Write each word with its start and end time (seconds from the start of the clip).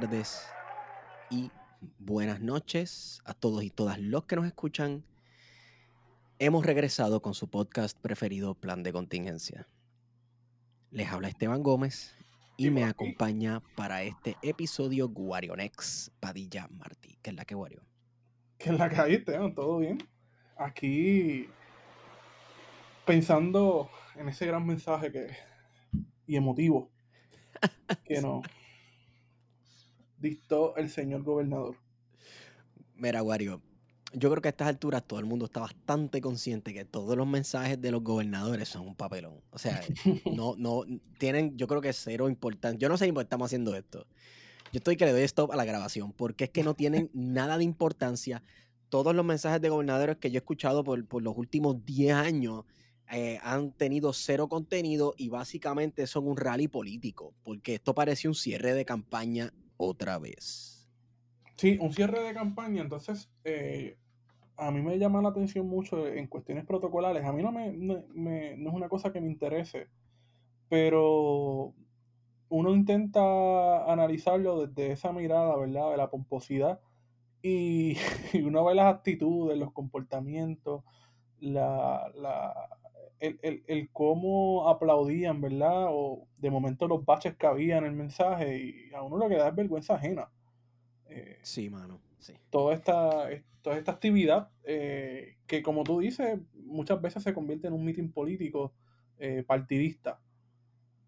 tardes 0.00 0.44
y 1.30 1.52
buenas 2.00 2.40
noches 2.40 3.20
a 3.24 3.32
todos 3.32 3.62
y 3.62 3.70
todas 3.70 4.00
los 4.00 4.24
que 4.24 4.34
nos 4.34 4.44
escuchan. 4.44 5.04
Hemos 6.40 6.66
regresado 6.66 7.22
con 7.22 7.32
su 7.32 7.48
podcast 7.48 7.96
preferido, 8.00 8.56
Plan 8.56 8.82
de 8.82 8.92
Contingencia. 8.92 9.68
Les 10.90 11.12
habla 11.12 11.28
Esteban 11.28 11.62
Gómez 11.62 12.12
y 12.56 12.70
me 12.70 12.82
acompaña 12.82 13.62
para 13.76 14.02
este 14.02 14.36
episodio 14.42 15.10
Guarionex 15.10 16.10
Padilla 16.18 16.66
Martí. 16.72 17.16
¿Qué 17.22 17.30
es 17.30 17.36
la 17.36 17.44
que 17.44 17.54
Guario? 17.54 17.84
¿Qué 18.58 18.70
es 18.70 18.76
la 18.76 18.88
que 18.88 19.00
hay, 19.00 19.14
Esteban? 19.14 19.54
¿Todo 19.54 19.78
bien? 19.78 19.98
Aquí 20.56 21.48
pensando 23.06 23.88
en 24.16 24.28
ese 24.28 24.44
gran 24.44 24.66
mensaje 24.66 25.12
que 25.12 25.28
y 26.26 26.34
emotivo 26.34 26.90
que 28.04 28.20
no 28.20 28.42
dictó 30.24 30.74
el 30.76 30.90
señor 30.90 31.22
gobernador. 31.22 31.76
Mira, 32.96 33.22
Wario, 33.22 33.60
yo 34.12 34.30
creo 34.30 34.40
que 34.40 34.48
a 34.48 34.50
estas 34.50 34.68
alturas 34.68 35.04
todo 35.06 35.18
el 35.18 35.26
mundo 35.26 35.44
está 35.44 35.60
bastante 35.60 36.20
consciente 36.20 36.72
que 36.72 36.84
todos 36.84 37.16
los 37.16 37.26
mensajes 37.26 37.80
de 37.80 37.90
los 37.90 38.02
gobernadores 38.02 38.68
son 38.68 38.86
un 38.86 38.94
papelón. 38.94 39.40
O 39.50 39.58
sea, 39.58 39.80
no, 40.34 40.54
no, 40.56 40.84
tienen, 41.18 41.56
yo 41.56 41.66
creo 41.68 41.80
que 41.80 41.92
cero 41.92 42.28
importancia. 42.28 42.78
Yo 42.78 42.88
no 42.88 42.96
sé 42.96 43.06
ni 43.06 43.12
por 43.12 43.22
qué 43.22 43.26
estamos 43.26 43.46
haciendo 43.46 43.76
esto. 43.76 44.06
Yo 44.72 44.78
estoy 44.78 44.96
que 44.96 45.04
le 45.04 45.12
doy 45.12 45.22
stop 45.22 45.52
a 45.52 45.56
la 45.56 45.64
grabación 45.64 46.12
porque 46.12 46.44
es 46.44 46.50
que 46.50 46.64
no 46.64 46.74
tienen 46.74 47.10
nada 47.14 47.58
de 47.58 47.64
importancia. 47.64 48.42
Todos 48.88 49.14
los 49.14 49.24
mensajes 49.24 49.60
de 49.60 49.68
gobernadores 49.68 50.16
que 50.16 50.30
yo 50.30 50.38
he 50.38 50.38
escuchado 50.38 50.84
por, 50.84 51.04
por 51.06 51.22
los 51.22 51.36
últimos 51.36 51.84
10 51.84 52.14
años 52.14 52.64
eh, 53.12 53.38
han 53.42 53.72
tenido 53.72 54.14
cero 54.14 54.48
contenido 54.48 55.14
y 55.18 55.28
básicamente 55.28 56.06
son 56.06 56.26
un 56.26 56.38
rally 56.38 56.68
político, 56.68 57.34
porque 57.42 57.74
esto 57.74 57.94
parece 57.94 58.28
un 58.28 58.34
cierre 58.34 58.72
de 58.72 58.86
campaña 58.86 59.52
otra 59.76 60.18
vez. 60.18 60.88
Sí, 61.56 61.78
un 61.80 61.92
cierre 61.92 62.22
de 62.22 62.34
campaña, 62.34 62.82
entonces 62.82 63.30
eh, 63.44 63.96
a 64.56 64.70
mí 64.70 64.82
me 64.82 64.98
llama 64.98 65.22
la 65.22 65.28
atención 65.28 65.66
mucho 65.66 66.06
en 66.06 66.26
cuestiones 66.26 66.64
protocolares, 66.64 67.24
a 67.24 67.32
mí 67.32 67.42
no, 67.42 67.52
me, 67.52 67.72
no 67.72 68.68
es 68.68 68.74
una 68.74 68.88
cosa 68.88 69.12
que 69.12 69.20
me 69.20 69.28
interese, 69.28 69.88
pero 70.68 71.74
uno 72.48 72.74
intenta 72.74 73.90
analizarlo 73.90 74.66
desde 74.66 74.92
esa 74.92 75.12
mirada, 75.12 75.56
¿verdad? 75.56 75.90
De 75.90 75.96
la 75.96 76.10
pomposidad 76.10 76.80
y, 77.44 77.96
uno 78.42 78.64
ve 78.64 78.74
las 78.74 78.94
actitudes, 78.94 79.58
los 79.58 79.72
comportamientos, 79.72 80.82
la, 81.40 82.10
el, 83.42 83.88
cómo 83.92 84.68
aplaudían, 84.68 85.40
¿verdad? 85.40 85.86
O 85.90 86.26
de 86.38 86.50
momento 86.50 86.88
los 86.88 87.04
baches 87.04 87.36
que 87.36 87.46
había 87.46 87.78
en 87.78 87.84
el 87.84 87.92
mensaje 87.92 88.58
y 88.58 88.94
a 88.94 89.02
uno 89.02 89.16
lo 89.16 89.28
que 89.28 89.36
da 89.36 89.48
es 89.48 89.54
vergüenza 89.54 89.94
ajena. 89.94 90.30
Eh, 91.08 91.38
sí, 91.42 91.70
mano, 91.70 92.00
sí. 92.18 92.34
Toda 92.50 92.74
esta, 92.74 93.28
toda 93.62 93.76
esta 93.76 93.92
actividad 93.92 94.50
eh, 94.64 95.36
que, 95.46 95.62
como 95.62 95.84
tú 95.84 96.00
dices, 96.00 96.38
muchas 96.54 97.00
veces 97.00 97.22
se 97.22 97.34
convierte 97.34 97.66
en 97.66 97.74
un 97.74 97.84
mitin 97.84 98.12
político 98.12 98.72
eh, 99.18 99.44
partidista. 99.46 100.20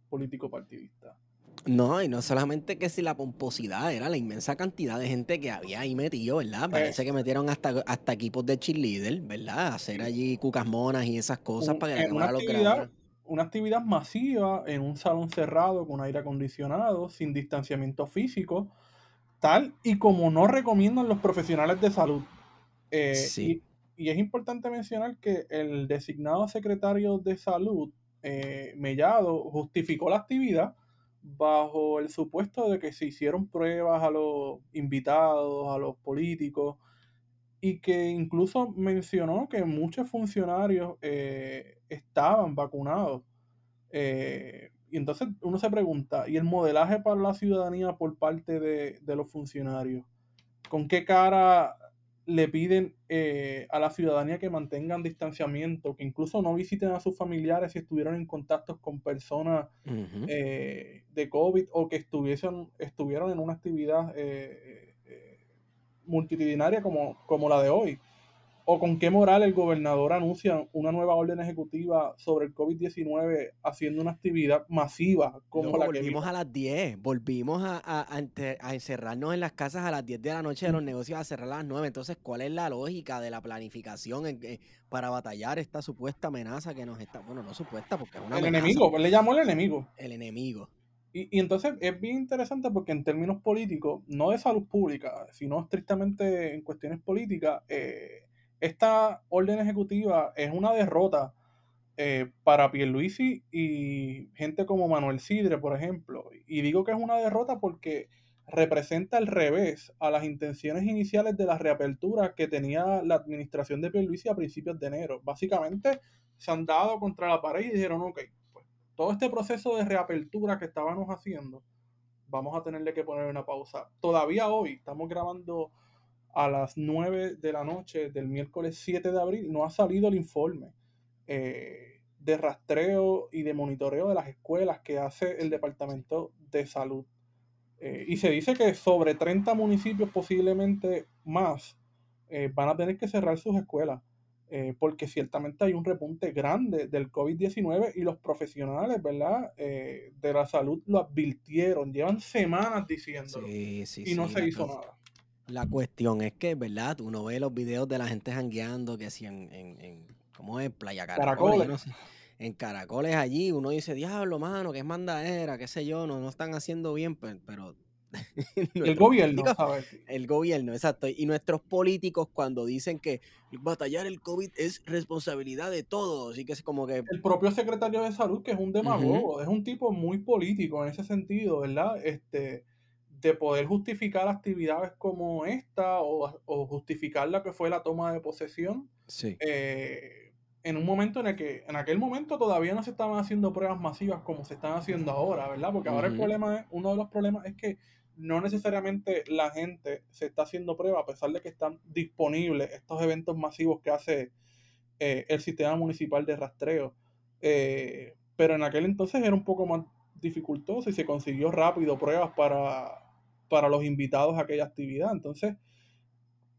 Político 0.09 0.49
partidista. 0.49 1.17
No, 1.67 2.01
y 2.01 2.09
no 2.09 2.23
solamente 2.23 2.79
que 2.79 2.89
si 2.89 3.03
la 3.03 3.17
pomposidad, 3.17 3.93
era 3.93 4.09
la 4.09 4.17
inmensa 4.17 4.55
cantidad 4.57 4.99
de 4.99 5.09
gente 5.09 5.41
que 5.41 5.51
había 5.51 5.81
ahí 5.81 5.97
metido, 5.97 6.37
¿verdad? 6.37 6.71
Parece 6.71 7.05
que 7.05 7.13
metieron 7.13 7.51
hasta, 7.51 7.83
hasta 7.87 8.13
equipos 8.13 8.47
de 8.47 8.59
cheerleader, 8.59 9.21
¿verdad? 9.23 9.75
Hacer 9.75 10.01
allí 10.03 10.37
cucas 10.37 10.65
monas 10.65 11.05
y 11.07 11.19
esas 11.19 11.39
cosas 11.39 11.77
para 11.77 11.97
que 11.97 12.13
una 12.13 12.27
actividad, 12.27 12.89
Una 13.25 13.43
actividad 13.43 13.83
masiva 13.83 14.63
en 14.67 14.81
un 14.81 14.97
salón 14.97 15.29
cerrado 15.29 15.87
con 15.87 16.01
aire 16.01 16.21
acondicionado, 16.21 17.09
sin 17.09 17.33
distanciamiento 17.33 18.07
físico, 18.07 18.69
tal 19.41 19.75
y 19.83 19.99
como 19.99 20.31
no 20.31 20.47
recomiendan 20.47 21.09
los 21.09 21.19
profesionales 21.19 21.81
de 21.81 21.91
salud. 21.91 22.23
Eh, 22.93 23.17
sí. 23.17 23.63
y, 23.97 24.11
es 24.11 24.19
importante 24.19 24.71
mencionar 24.71 25.17
que 25.17 25.47
el 25.51 25.89
designado 25.89 26.47
secretario 26.47 27.19
de 27.19 27.37
salud, 27.37 27.91
eh, 28.23 28.75
Mellado, 28.77 29.51
justificó 29.51 30.09
la 30.09 30.19
actividad 30.19 30.77
bajo 31.37 31.99
el 31.99 32.09
supuesto 32.09 32.71
de 32.71 32.79
que 32.79 32.93
se 32.93 33.07
hicieron 33.07 33.49
pruebas 33.49 34.03
a 34.03 34.11
los 34.11 34.61
invitados, 34.73 35.69
a 35.69 35.79
los 35.79 35.97
políticos, 35.97 36.77
y 37.61 37.81
que 37.81 38.09
incluso 38.09 38.69
mencionó 38.77 39.49
que 39.49 39.65
muchos 39.65 40.09
funcionarios 40.09 40.97
eh, 41.03 41.79
estaban 41.89 42.55
vacunados. 42.55 43.23
Eh, 43.91 44.71
y 44.89 44.97
entonces 44.97 45.29
uno 45.41 45.59
se 45.59 45.71
pregunta, 45.71 46.29
¿y 46.29 46.37
el 46.37 46.45
modelaje 46.45 47.01
para 47.01 47.21
la 47.21 47.35
ciudadanía 47.35 47.97
por 47.97 48.17
parte 48.17 48.61
de, 48.61 48.99
de 49.01 49.17
los 49.17 49.31
funcionarios? 49.31 50.05
¿Con 50.69 50.87
qué 50.87 51.05
cara 51.05 51.77
le 52.27 52.49
piden 52.49 52.95
eh, 53.09 53.67
a 53.71 53.79
la 53.79 53.91
ciudadanía 53.91 54.39
que 54.39 54.51
mantengan 54.51 55.03
distanciamiento, 55.03 55.95
que 55.95 56.05
incluso 56.05 56.43
no 56.43 56.55
visiten 56.55 56.91
a 56.91 57.01
sus 57.01 57.17
familiares 57.17 57.73
si 57.73 57.79
estuvieron 57.79 58.17
en 58.17 58.27
contacto 58.27 58.81
con 58.81 59.01
personas 59.01 59.69
eh, 60.29 61.05
de 61.15 61.31
COVID 61.31 61.69
o 61.71 61.89
que 61.89 61.97
estuviesen, 61.97 62.69
estuvieron 62.79 63.31
en 63.31 63.39
una 63.39 63.55
actividad 63.55 64.13
eh, 64.17 64.95
multitudinaria 66.05 66.83
como, 66.83 67.17
como 67.27 67.49
la 67.49 67.63
de 67.63 67.71
hoy 67.71 67.99
o 68.69 68.81
con 68.81 68.99
qué 68.99 69.11
moral 69.11 69.45
el 69.45 69.55
gobernador 69.55 70.13
anuncia 70.13 70.67
una 70.73 70.91
nueva 70.91 71.15
orden 71.15 71.39
ejecutiva 71.39 72.15
sobre 72.19 72.47
el 72.47 72.55
COVID-19 72.55 73.53
haciendo 73.63 74.03
una 74.03 74.11
actividad 74.11 74.67
masiva 74.69 75.41
como 75.49 75.79
la 75.79 75.87
volvimos 75.87 76.27
a 76.27 76.33
las 76.33 76.53
10, 76.53 77.01
volvimos 77.01 77.63
a, 77.65 78.07
encerrarnos 78.73 79.35
en 79.35 79.41
las 79.41 79.53
casas 79.53 79.85
a 79.85 79.93
las 79.93 80.05
10 80.05 80.21
de 80.21 80.31
la 80.31 80.43
noche 80.43 80.67
de 80.67 80.73
los 80.73 80.83
negocios 80.83 81.17
a 81.17 81.23
cerrar 81.23 81.47
a 81.47 81.57
las 81.59 81.65
9. 81.65 81.87
Entonces, 81.87 82.17
¿cuál 82.21 82.41
es 82.41 82.51
la 82.51 82.69
lógica 82.69 83.21
de 83.21 83.31
la 83.31 83.41
planificación 83.41 84.25
para 84.89 85.11
batallar 85.11 85.61
esta 85.61 85.81
supuesta 85.81 86.27
amenaza 86.27 86.75
que 86.75 86.85
nos 86.85 87.01
está, 87.01 87.21
bueno, 87.21 87.45
no 87.45 87.55
supuesta 87.55 87.97
porque 87.97 88.19
es 88.19 88.25
una 88.25 88.41
El 88.41 88.47
enemigo, 88.47 88.99
le 88.99 89.11
llamó 89.13 89.33
el 89.35 89.41
enemigo. 89.45 89.87
El 89.97 90.11
enemigo. 90.11 90.69
Y, 91.13 91.39
entonces 91.39 91.75
es 91.81 92.01
bien 92.01 92.17
interesante 92.17 92.71
porque 92.71 92.93
en 92.93 93.05
términos 93.05 93.41
políticos, 93.41 94.03
no 94.09 94.31
de 94.31 94.39
salud 94.39 94.65
pública, 94.67 95.27
sino 95.31 95.61
estrictamente 95.61 96.53
en 96.53 96.63
cuestiones 96.63 97.01
políticas, 97.01 97.63
eh, 97.69 98.26
esta 98.61 99.23
orden 99.29 99.59
ejecutiva 99.59 100.33
es 100.37 100.53
una 100.53 100.73
derrota 100.73 101.35
eh, 101.99 102.31
para 102.45 102.71
Pierluisi 102.71 103.45
y 103.51 104.31
gente 104.35 104.67
como 104.67 104.89
Manuel 104.89 105.21
Sidre, 105.21 105.59
por 105.59 105.75
ejemplo. 105.77 106.31
Y 106.47 106.63
digo 106.63 106.85
que 106.85 106.93
es 106.93 106.99
una 106.99 107.17
derrota 107.17 107.59
porque 107.59 108.09
representa 108.47 109.19
el 109.19 109.27
revés 109.27 109.93
a 109.99 110.11
las 110.11 110.25
intenciones 110.25 110.85
iniciales 110.85 111.37
de 111.37 111.47
la 111.47 111.59
reapertura 111.59 112.35
que 112.35 112.49
tenía 112.49 113.03
la 113.03 113.17
administración 113.17 113.81
de 113.81 113.91
Pierluisi 113.91 114.29
a 114.29 114.37
principios 114.37 114.79
de 114.79 114.87
enero. 114.87 115.21
Básicamente 115.25 116.01
se 116.37 116.51
han 116.51 116.67
dado 116.67 117.01
contra 117.01 117.29
la 117.29 117.41
pared 117.41 117.65
y 117.65 117.71
dijeron, 117.71 118.03
ok, 118.03 118.21
pues 118.53 118.67
todo 118.95 119.13
este 119.13 119.31
proceso 119.31 119.77
de 119.77 119.85
reapertura 119.85 120.59
que 120.59 120.67
estábamos 120.67 121.09
haciendo, 121.09 121.63
vamos 122.29 122.57
a 122.57 122.63
tenerle 122.63 122.93
que 122.93 123.05
poner 123.05 123.27
una 123.27 123.45
pausa. 123.45 123.91
Todavía 124.01 124.49
hoy 124.49 124.75
estamos 124.75 125.09
grabando 125.09 125.73
a 126.37 126.51
las 126.51 126.77
9 126.77 127.37
de 127.37 127.53
la 127.53 127.65
noche 127.65 128.11
del 128.11 128.29
miércoles 128.29 128.79
7 128.85 129.11
de 129.11 129.19
abril 129.19 129.51
no 129.51 129.65
ha 129.65 129.71
salido 129.71 130.09
el 130.09 130.17
informe 130.17 130.71
eh, 131.27 132.03
de 132.21 132.37
rastreo 132.37 133.31
y 133.33 133.43
de 133.43 133.55
monitoreo 133.55 134.11
de 134.11 134.15
las 134.15 134.29
escuelas 134.29 134.81
que 134.81 134.99
hace 134.99 135.41
el 135.41 135.49
Departamento 135.49 136.33
de 136.51 136.67
Salud. 136.67 137.07
Eh, 137.79 138.05
y 138.07 138.19
se 138.19 138.31
dice 138.31 138.53
que 138.53 138.75
sobre 138.75 139.15
30 139.15 139.55
municipios, 139.55 140.11
posiblemente 140.11 141.07
más, 141.25 141.79
eh, 142.29 142.51
van 142.53 142.69
a 142.69 142.77
tener 142.77 142.99
que 142.99 143.09
cerrar 143.09 143.39
sus 143.39 143.57
escuelas. 143.57 144.03
porque 144.79 145.09
ciertamente 145.09 145.65
hay 145.65 145.73
un 145.73 145.85
repunte 145.85 146.31
grande 146.31 146.87
del 146.87 147.11
COVID-19 147.11 147.95
y 147.97 148.03
los 148.03 148.17
profesionales, 148.19 149.03
¿verdad? 149.03 149.53
de 149.57 150.33
la 150.33 150.47
salud 150.47 150.81
lo 150.87 151.01
advirtieron, 151.01 151.93
llevan 151.93 152.21
semanas 152.21 152.87
diciéndolo 152.87 153.49
y 153.49 154.15
no 154.15 154.29
se 154.29 154.47
hizo 154.47 154.69
nada. 154.69 154.97
La 155.49 155.65
cuestión 155.65 156.23
es 156.23 156.33
que, 156.33 156.57
¿verdad? 156.57 157.01
Uno 157.01 157.25
ve 157.25 157.39
los 157.39 157.55
videos 157.55 157.87
de 157.89 157.99
la 157.99 158.09
gente 158.09 158.33
jangueando, 158.33 158.99
que 158.99 159.11
si 159.11 159.27
en, 159.27 159.49
en, 159.53 160.07
¿cómo 160.37 160.59
es? 160.59 160.71
Playa 160.71 161.07
Caracoles. 161.07 161.85
en 162.39 162.53
Caracoles 162.53 163.15
allí, 163.15 163.53
uno 163.53 163.71
dice, 163.71 163.95
diablo, 163.95 164.41
mano, 164.41 164.73
que 164.73 164.81
es 164.81 164.85
mandadera, 164.85 165.57
qué 165.57 165.69
sé 165.69 165.87
yo, 165.87 166.07
no, 166.07 166.19
no 166.19 166.29
están 166.29 166.55
haciendo 166.55 166.95
bien, 166.95 167.15
pero... 167.15 167.77
el 168.75 168.97
gobierno, 168.97 169.43
El 170.07 170.27
gobierno, 170.27 170.73
exacto. 170.73 171.07
Y 171.07 171.27
nuestros 171.27 171.61
políticos 171.61 172.29
cuando 172.33 172.65
dicen 172.65 172.99
que 172.99 173.21
batallar 173.53 174.07
el 174.07 174.21
COVID 174.21 174.51
es 174.57 174.83
responsabilidad 174.87 175.71
de 175.71 175.85
todos, 175.85 176.39
y 176.39 176.45
que 176.45 176.55
es 176.55 176.63
como 176.63 176.89
que... 176.89 177.05
El 177.09 177.23
propio 177.23 177.53
secretario 177.53 178.03
de 178.03 178.11
salud, 178.11 178.43
que 178.43 178.51
es 178.51 178.59
un 178.59 178.73
demagogo, 178.73 179.41
es 179.43 179.49
un 179.49 179.63
tipo 179.63 179.93
muy 179.93 180.19
político 180.19 180.85
en 180.85 180.91
ese 180.91 181.05
sentido, 181.05 181.61
¿verdad? 181.61 182.05
Este 182.05 182.65
de 183.21 183.35
poder 183.35 183.67
justificar 183.67 184.29
actividades 184.29 184.93
como 184.99 185.47
esta 185.47 186.01
o, 186.01 186.67
justificar 186.67 187.29
la 187.29 187.43
que 187.43 187.53
fue 187.53 187.71
la 187.71 187.83
toma 187.83 188.13
de 188.13 188.21
posesión. 188.21 188.89
Sí. 189.07 189.37
Eh, 189.41 190.33
en 190.63 190.77
un 190.77 190.85
momento 190.85 191.21
en 191.21 191.29
el 191.29 191.37
que 191.37 191.65
en 191.69 191.77
aquel 191.77 191.99
momento 191.99 192.39
todavía 192.39 192.75
no 192.75 192.83
se 192.83 192.91
estaban 192.91 193.19
haciendo 193.19 193.53
pruebas 193.53 193.81
masivas 193.81 194.23
como 194.23 194.45
se 194.45 194.55
están 194.55 194.73
haciendo 194.73 195.13
ahora, 195.13 195.49
¿verdad? 195.49 195.73
Porque 195.73 195.89
ahora 195.89 196.09
el 196.09 196.17
problema 196.17 196.57
es, 196.57 196.67
uno 196.71 196.91
de 196.91 196.97
los 196.97 197.09
problemas 197.09 197.47
es 197.47 197.55
que 197.55 197.79
no 198.17 198.41
necesariamente 198.41 199.23
la 199.29 199.51
gente 199.51 200.03
se 200.11 200.27
está 200.27 200.43
haciendo 200.43 200.77
pruebas 200.77 201.03
a 201.03 201.07
pesar 201.07 201.31
de 201.31 201.41
que 201.41 201.49
están 201.49 201.79
disponibles 201.85 202.73
estos 202.73 203.01
eventos 203.01 203.37
masivos 203.37 203.81
que 203.81 203.91
hace 203.91 204.33
eh, 204.99 205.25
el 205.29 205.41
sistema 205.41 205.77
municipal 205.77 206.27
de 206.27 206.37
rastreo. 206.37 206.95
Eh, 207.41 208.17
pero 208.35 208.55
en 208.55 208.65
aquel 208.65 208.87
entonces 208.87 209.23
era 209.23 209.35
un 209.35 209.45
poco 209.45 209.67
más 209.67 209.85
dificultoso 210.15 210.91
y 210.91 210.95
se 210.95 211.07
consiguió 211.07 211.53
rápido 211.53 211.97
pruebas 211.97 212.33
para, 212.37 213.06
para 213.49 213.69
los 213.69 213.85
invitados 213.85 214.37
a 214.37 214.43
aquella 214.43 214.65
actividad. 214.65 215.11
Entonces, 215.13 215.57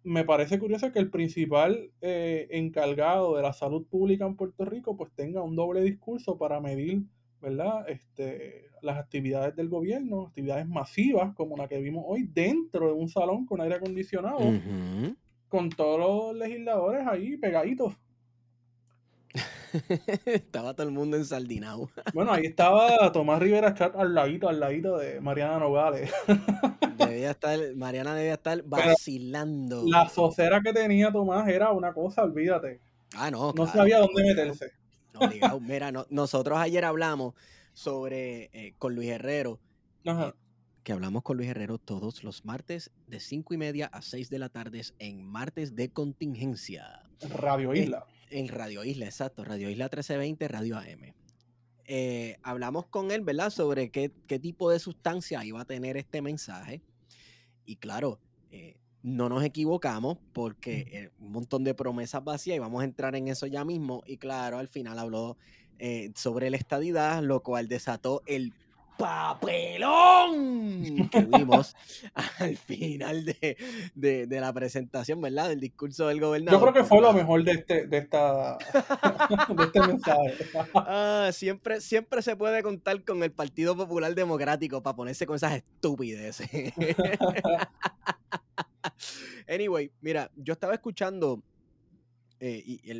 me 0.03 0.23
parece 0.23 0.57
curioso 0.57 0.91
que 0.91 0.99
el 0.99 1.09
principal 1.09 1.91
eh, 2.01 2.47
encargado 2.51 3.35
de 3.35 3.41
la 3.43 3.53
salud 3.53 3.85
pública 3.87 4.25
en 4.25 4.35
Puerto 4.35 4.63
Rico 4.63 4.95
pues 4.95 5.11
tenga 5.13 5.43
un 5.43 5.55
doble 5.55 5.81
discurso 5.81 6.37
para 6.37 6.61
medir, 6.61 7.03
¿verdad? 7.41 7.87
Este, 7.89 8.69
las 8.81 8.97
actividades 8.97 9.55
del 9.55 9.69
gobierno, 9.69 10.27
actividades 10.27 10.67
masivas 10.67 11.33
como 11.35 11.57
la 11.57 11.67
que 11.67 11.79
vimos 11.79 12.05
hoy 12.07 12.23
dentro 12.23 12.87
de 12.87 12.93
un 12.93 13.09
salón 13.09 13.45
con 13.45 13.59
aire 13.59 13.75
acondicionado, 13.75 14.39
con 15.49 15.69
todos 15.69 15.99
los 15.99 16.35
legisladores 16.35 17.05
ahí 17.05 17.37
pegaditos. 17.37 17.93
estaba 20.25 20.73
todo 20.73 20.87
el 20.87 20.93
mundo 20.93 21.17
ensaldinado. 21.17 21.89
bueno, 22.13 22.31
ahí 22.31 22.45
estaba 22.45 23.11
Tomás 23.11 23.39
Rivera 23.39 23.73
Chat 23.73 23.95
al 23.95 24.13
ladito, 24.13 24.49
al 24.49 24.59
ladito 24.59 24.97
de 24.97 25.19
Mariana 25.21 25.59
Nogales. 25.59 26.11
debía 26.97 27.31
estar, 27.31 27.59
Mariana 27.75 28.15
debía 28.15 28.33
estar 28.33 28.63
vacilando. 28.63 29.83
la 29.87 30.09
socera 30.09 30.61
que 30.61 30.73
tenía 30.73 31.11
Tomás 31.11 31.47
era 31.47 31.71
una 31.71 31.93
cosa, 31.93 32.23
olvídate. 32.23 32.81
Ah, 33.15 33.31
no. 33.31 33.53
No 33.53 33.67
sabía 33.67 33.99
dónde 33.99 34.23
meterse. 34.23 34.71
mira, 35.61 35.91
nosotros 36.09 36.57
ayer 36.59 36.85
hablamos 36.85 37.33
sobre 37.73 38.49
eh, 38.53 38.73
con 38.77 38.95
Luis 38.95 39.09
Herrero. 39.09 39.59
Eh, 40.03 40.33
que 40.83 40.93
hablamos 40.93 41.21
con 41.23 41.37
Luis 41.37 41.49
Herrero 41.49 41.77
todos 41.77 42.23
los 42.23 42.45
martes 42.45 42.91
de 43.07 43.19
5 43.19 43.53
y 43.53 43.57
media 43.57 43.87
a 43.87 44.01
6 44.01 44.29
de 44.29 44.39
la 44.39 44.49
tarde 44.49 44.81
en 44.99 45.23
martes 45.25 45.75
de 45.75 45.89
contingencia. 45.89 47.03
Radio 47.29 47.73
Isla. 47.73 48.05
En 48.29 48.47
Radio 48.47 48.83
Isla, 48.83 49.05
exacto. 49.05 49.43
Radio 49.43 49.69
Isla 49.69 49.85
1320, 49.85 50.47
Radio 50.47 50.77
AM. 50.77 51.13
Eh, 51.85 52.37
hablamos 52.43 52.85
con 52.87 53.11
él, 53.11 53.21
¿verdad? 53.21 53.49
Sobre 53.49 53.89
qué, 53.89 54.09
tipo 54.39 54.69
de 54.69 54.79
sustancia 54.79 55.45
iba 55.45 55.61
a 55.61 55.65
tener 55.65 55.95
este 55.95 56.21
mensaje. 56.21 56.81
Y 57.65 57.77
claro, 57.77 58.19
eh, 58.51 58.75
no 59.01 59.29
nos 59.29 59.43
equivocamos 59.43 60.17
porque 60.33 60.87
eh, 60.91 61.11
un 61.19 61.31
montón 61.31 61.63
de 61.63 61.73
promesas 61.73 62.23
vacías 62.23 62.57
y 62.57 62.59
vamos 62.59 62.81
a 62.81 62.85
entrar 62.85 63.15
en 63.15 63.29
eso 63.29 63.47
ya 63.47 63.63
mismo. 63.63 64.03
Y 64.05 64.17
claro, 64.17 64.57
al 64.57 64.67
final 64.67 64.99
habló 64.99 65.37
sobre 66.15 66.49
la 66.49 66.57
estadidad, 66.57 67.21
lo 67.21 67.43
cual 67.43 67.67
desató 67.67 68.23
el 68.25 68.51
papelón 68.97 70.67
que 71.11 71.21
vimos 71.21 71.75
al 72.13 72.57
final 72.57 73.25
de, 73.25 74.27
la 74.29 74.51
presentación, 74.53 75.21
¿verdad? 75.21 75.49
Del 75.49 75.59
discurso 75.59 76.07
del 76.07 76.19
gobernador. 76.19 76.59
Yo 76.59 76.65
creo 76.65 76.83
que 76.83 76.87
fue 76.87 77.01
lo 77.01 77.13
mejor 77.13 77.43
de 77.43 77.51
este, 77.51 77.87
de 77.87 77.97
esta, 77.97 78.57
de 79.55 79.63
este 79.63 79.79
mensaje. 79.81 80.33
Ah, 80.73 81.29
siempre, 81.33 81.81
siempre 81.81 82.21
se 82.21 82.35
puede 82.35 82.63
contar 82.63 83.03
con 83.03 83.23
el 83.23 83.31
Partido 83.31 83.75
Popular 83.75 84.15
Democrático 84.15 84.81
para 84.81 84.95
ponerse 84.95 85.25
con 85.25 85.35
esas 85.35 85.53
estupideces. 85.53 86.49
anyway, 89.47 89.91
mira, 90.01 90.31
yo 90.35 90.53
estaba 90.53 90.73
escuchando 90.73 91.41
eh, 92.39 92.63
y 92.65 92.93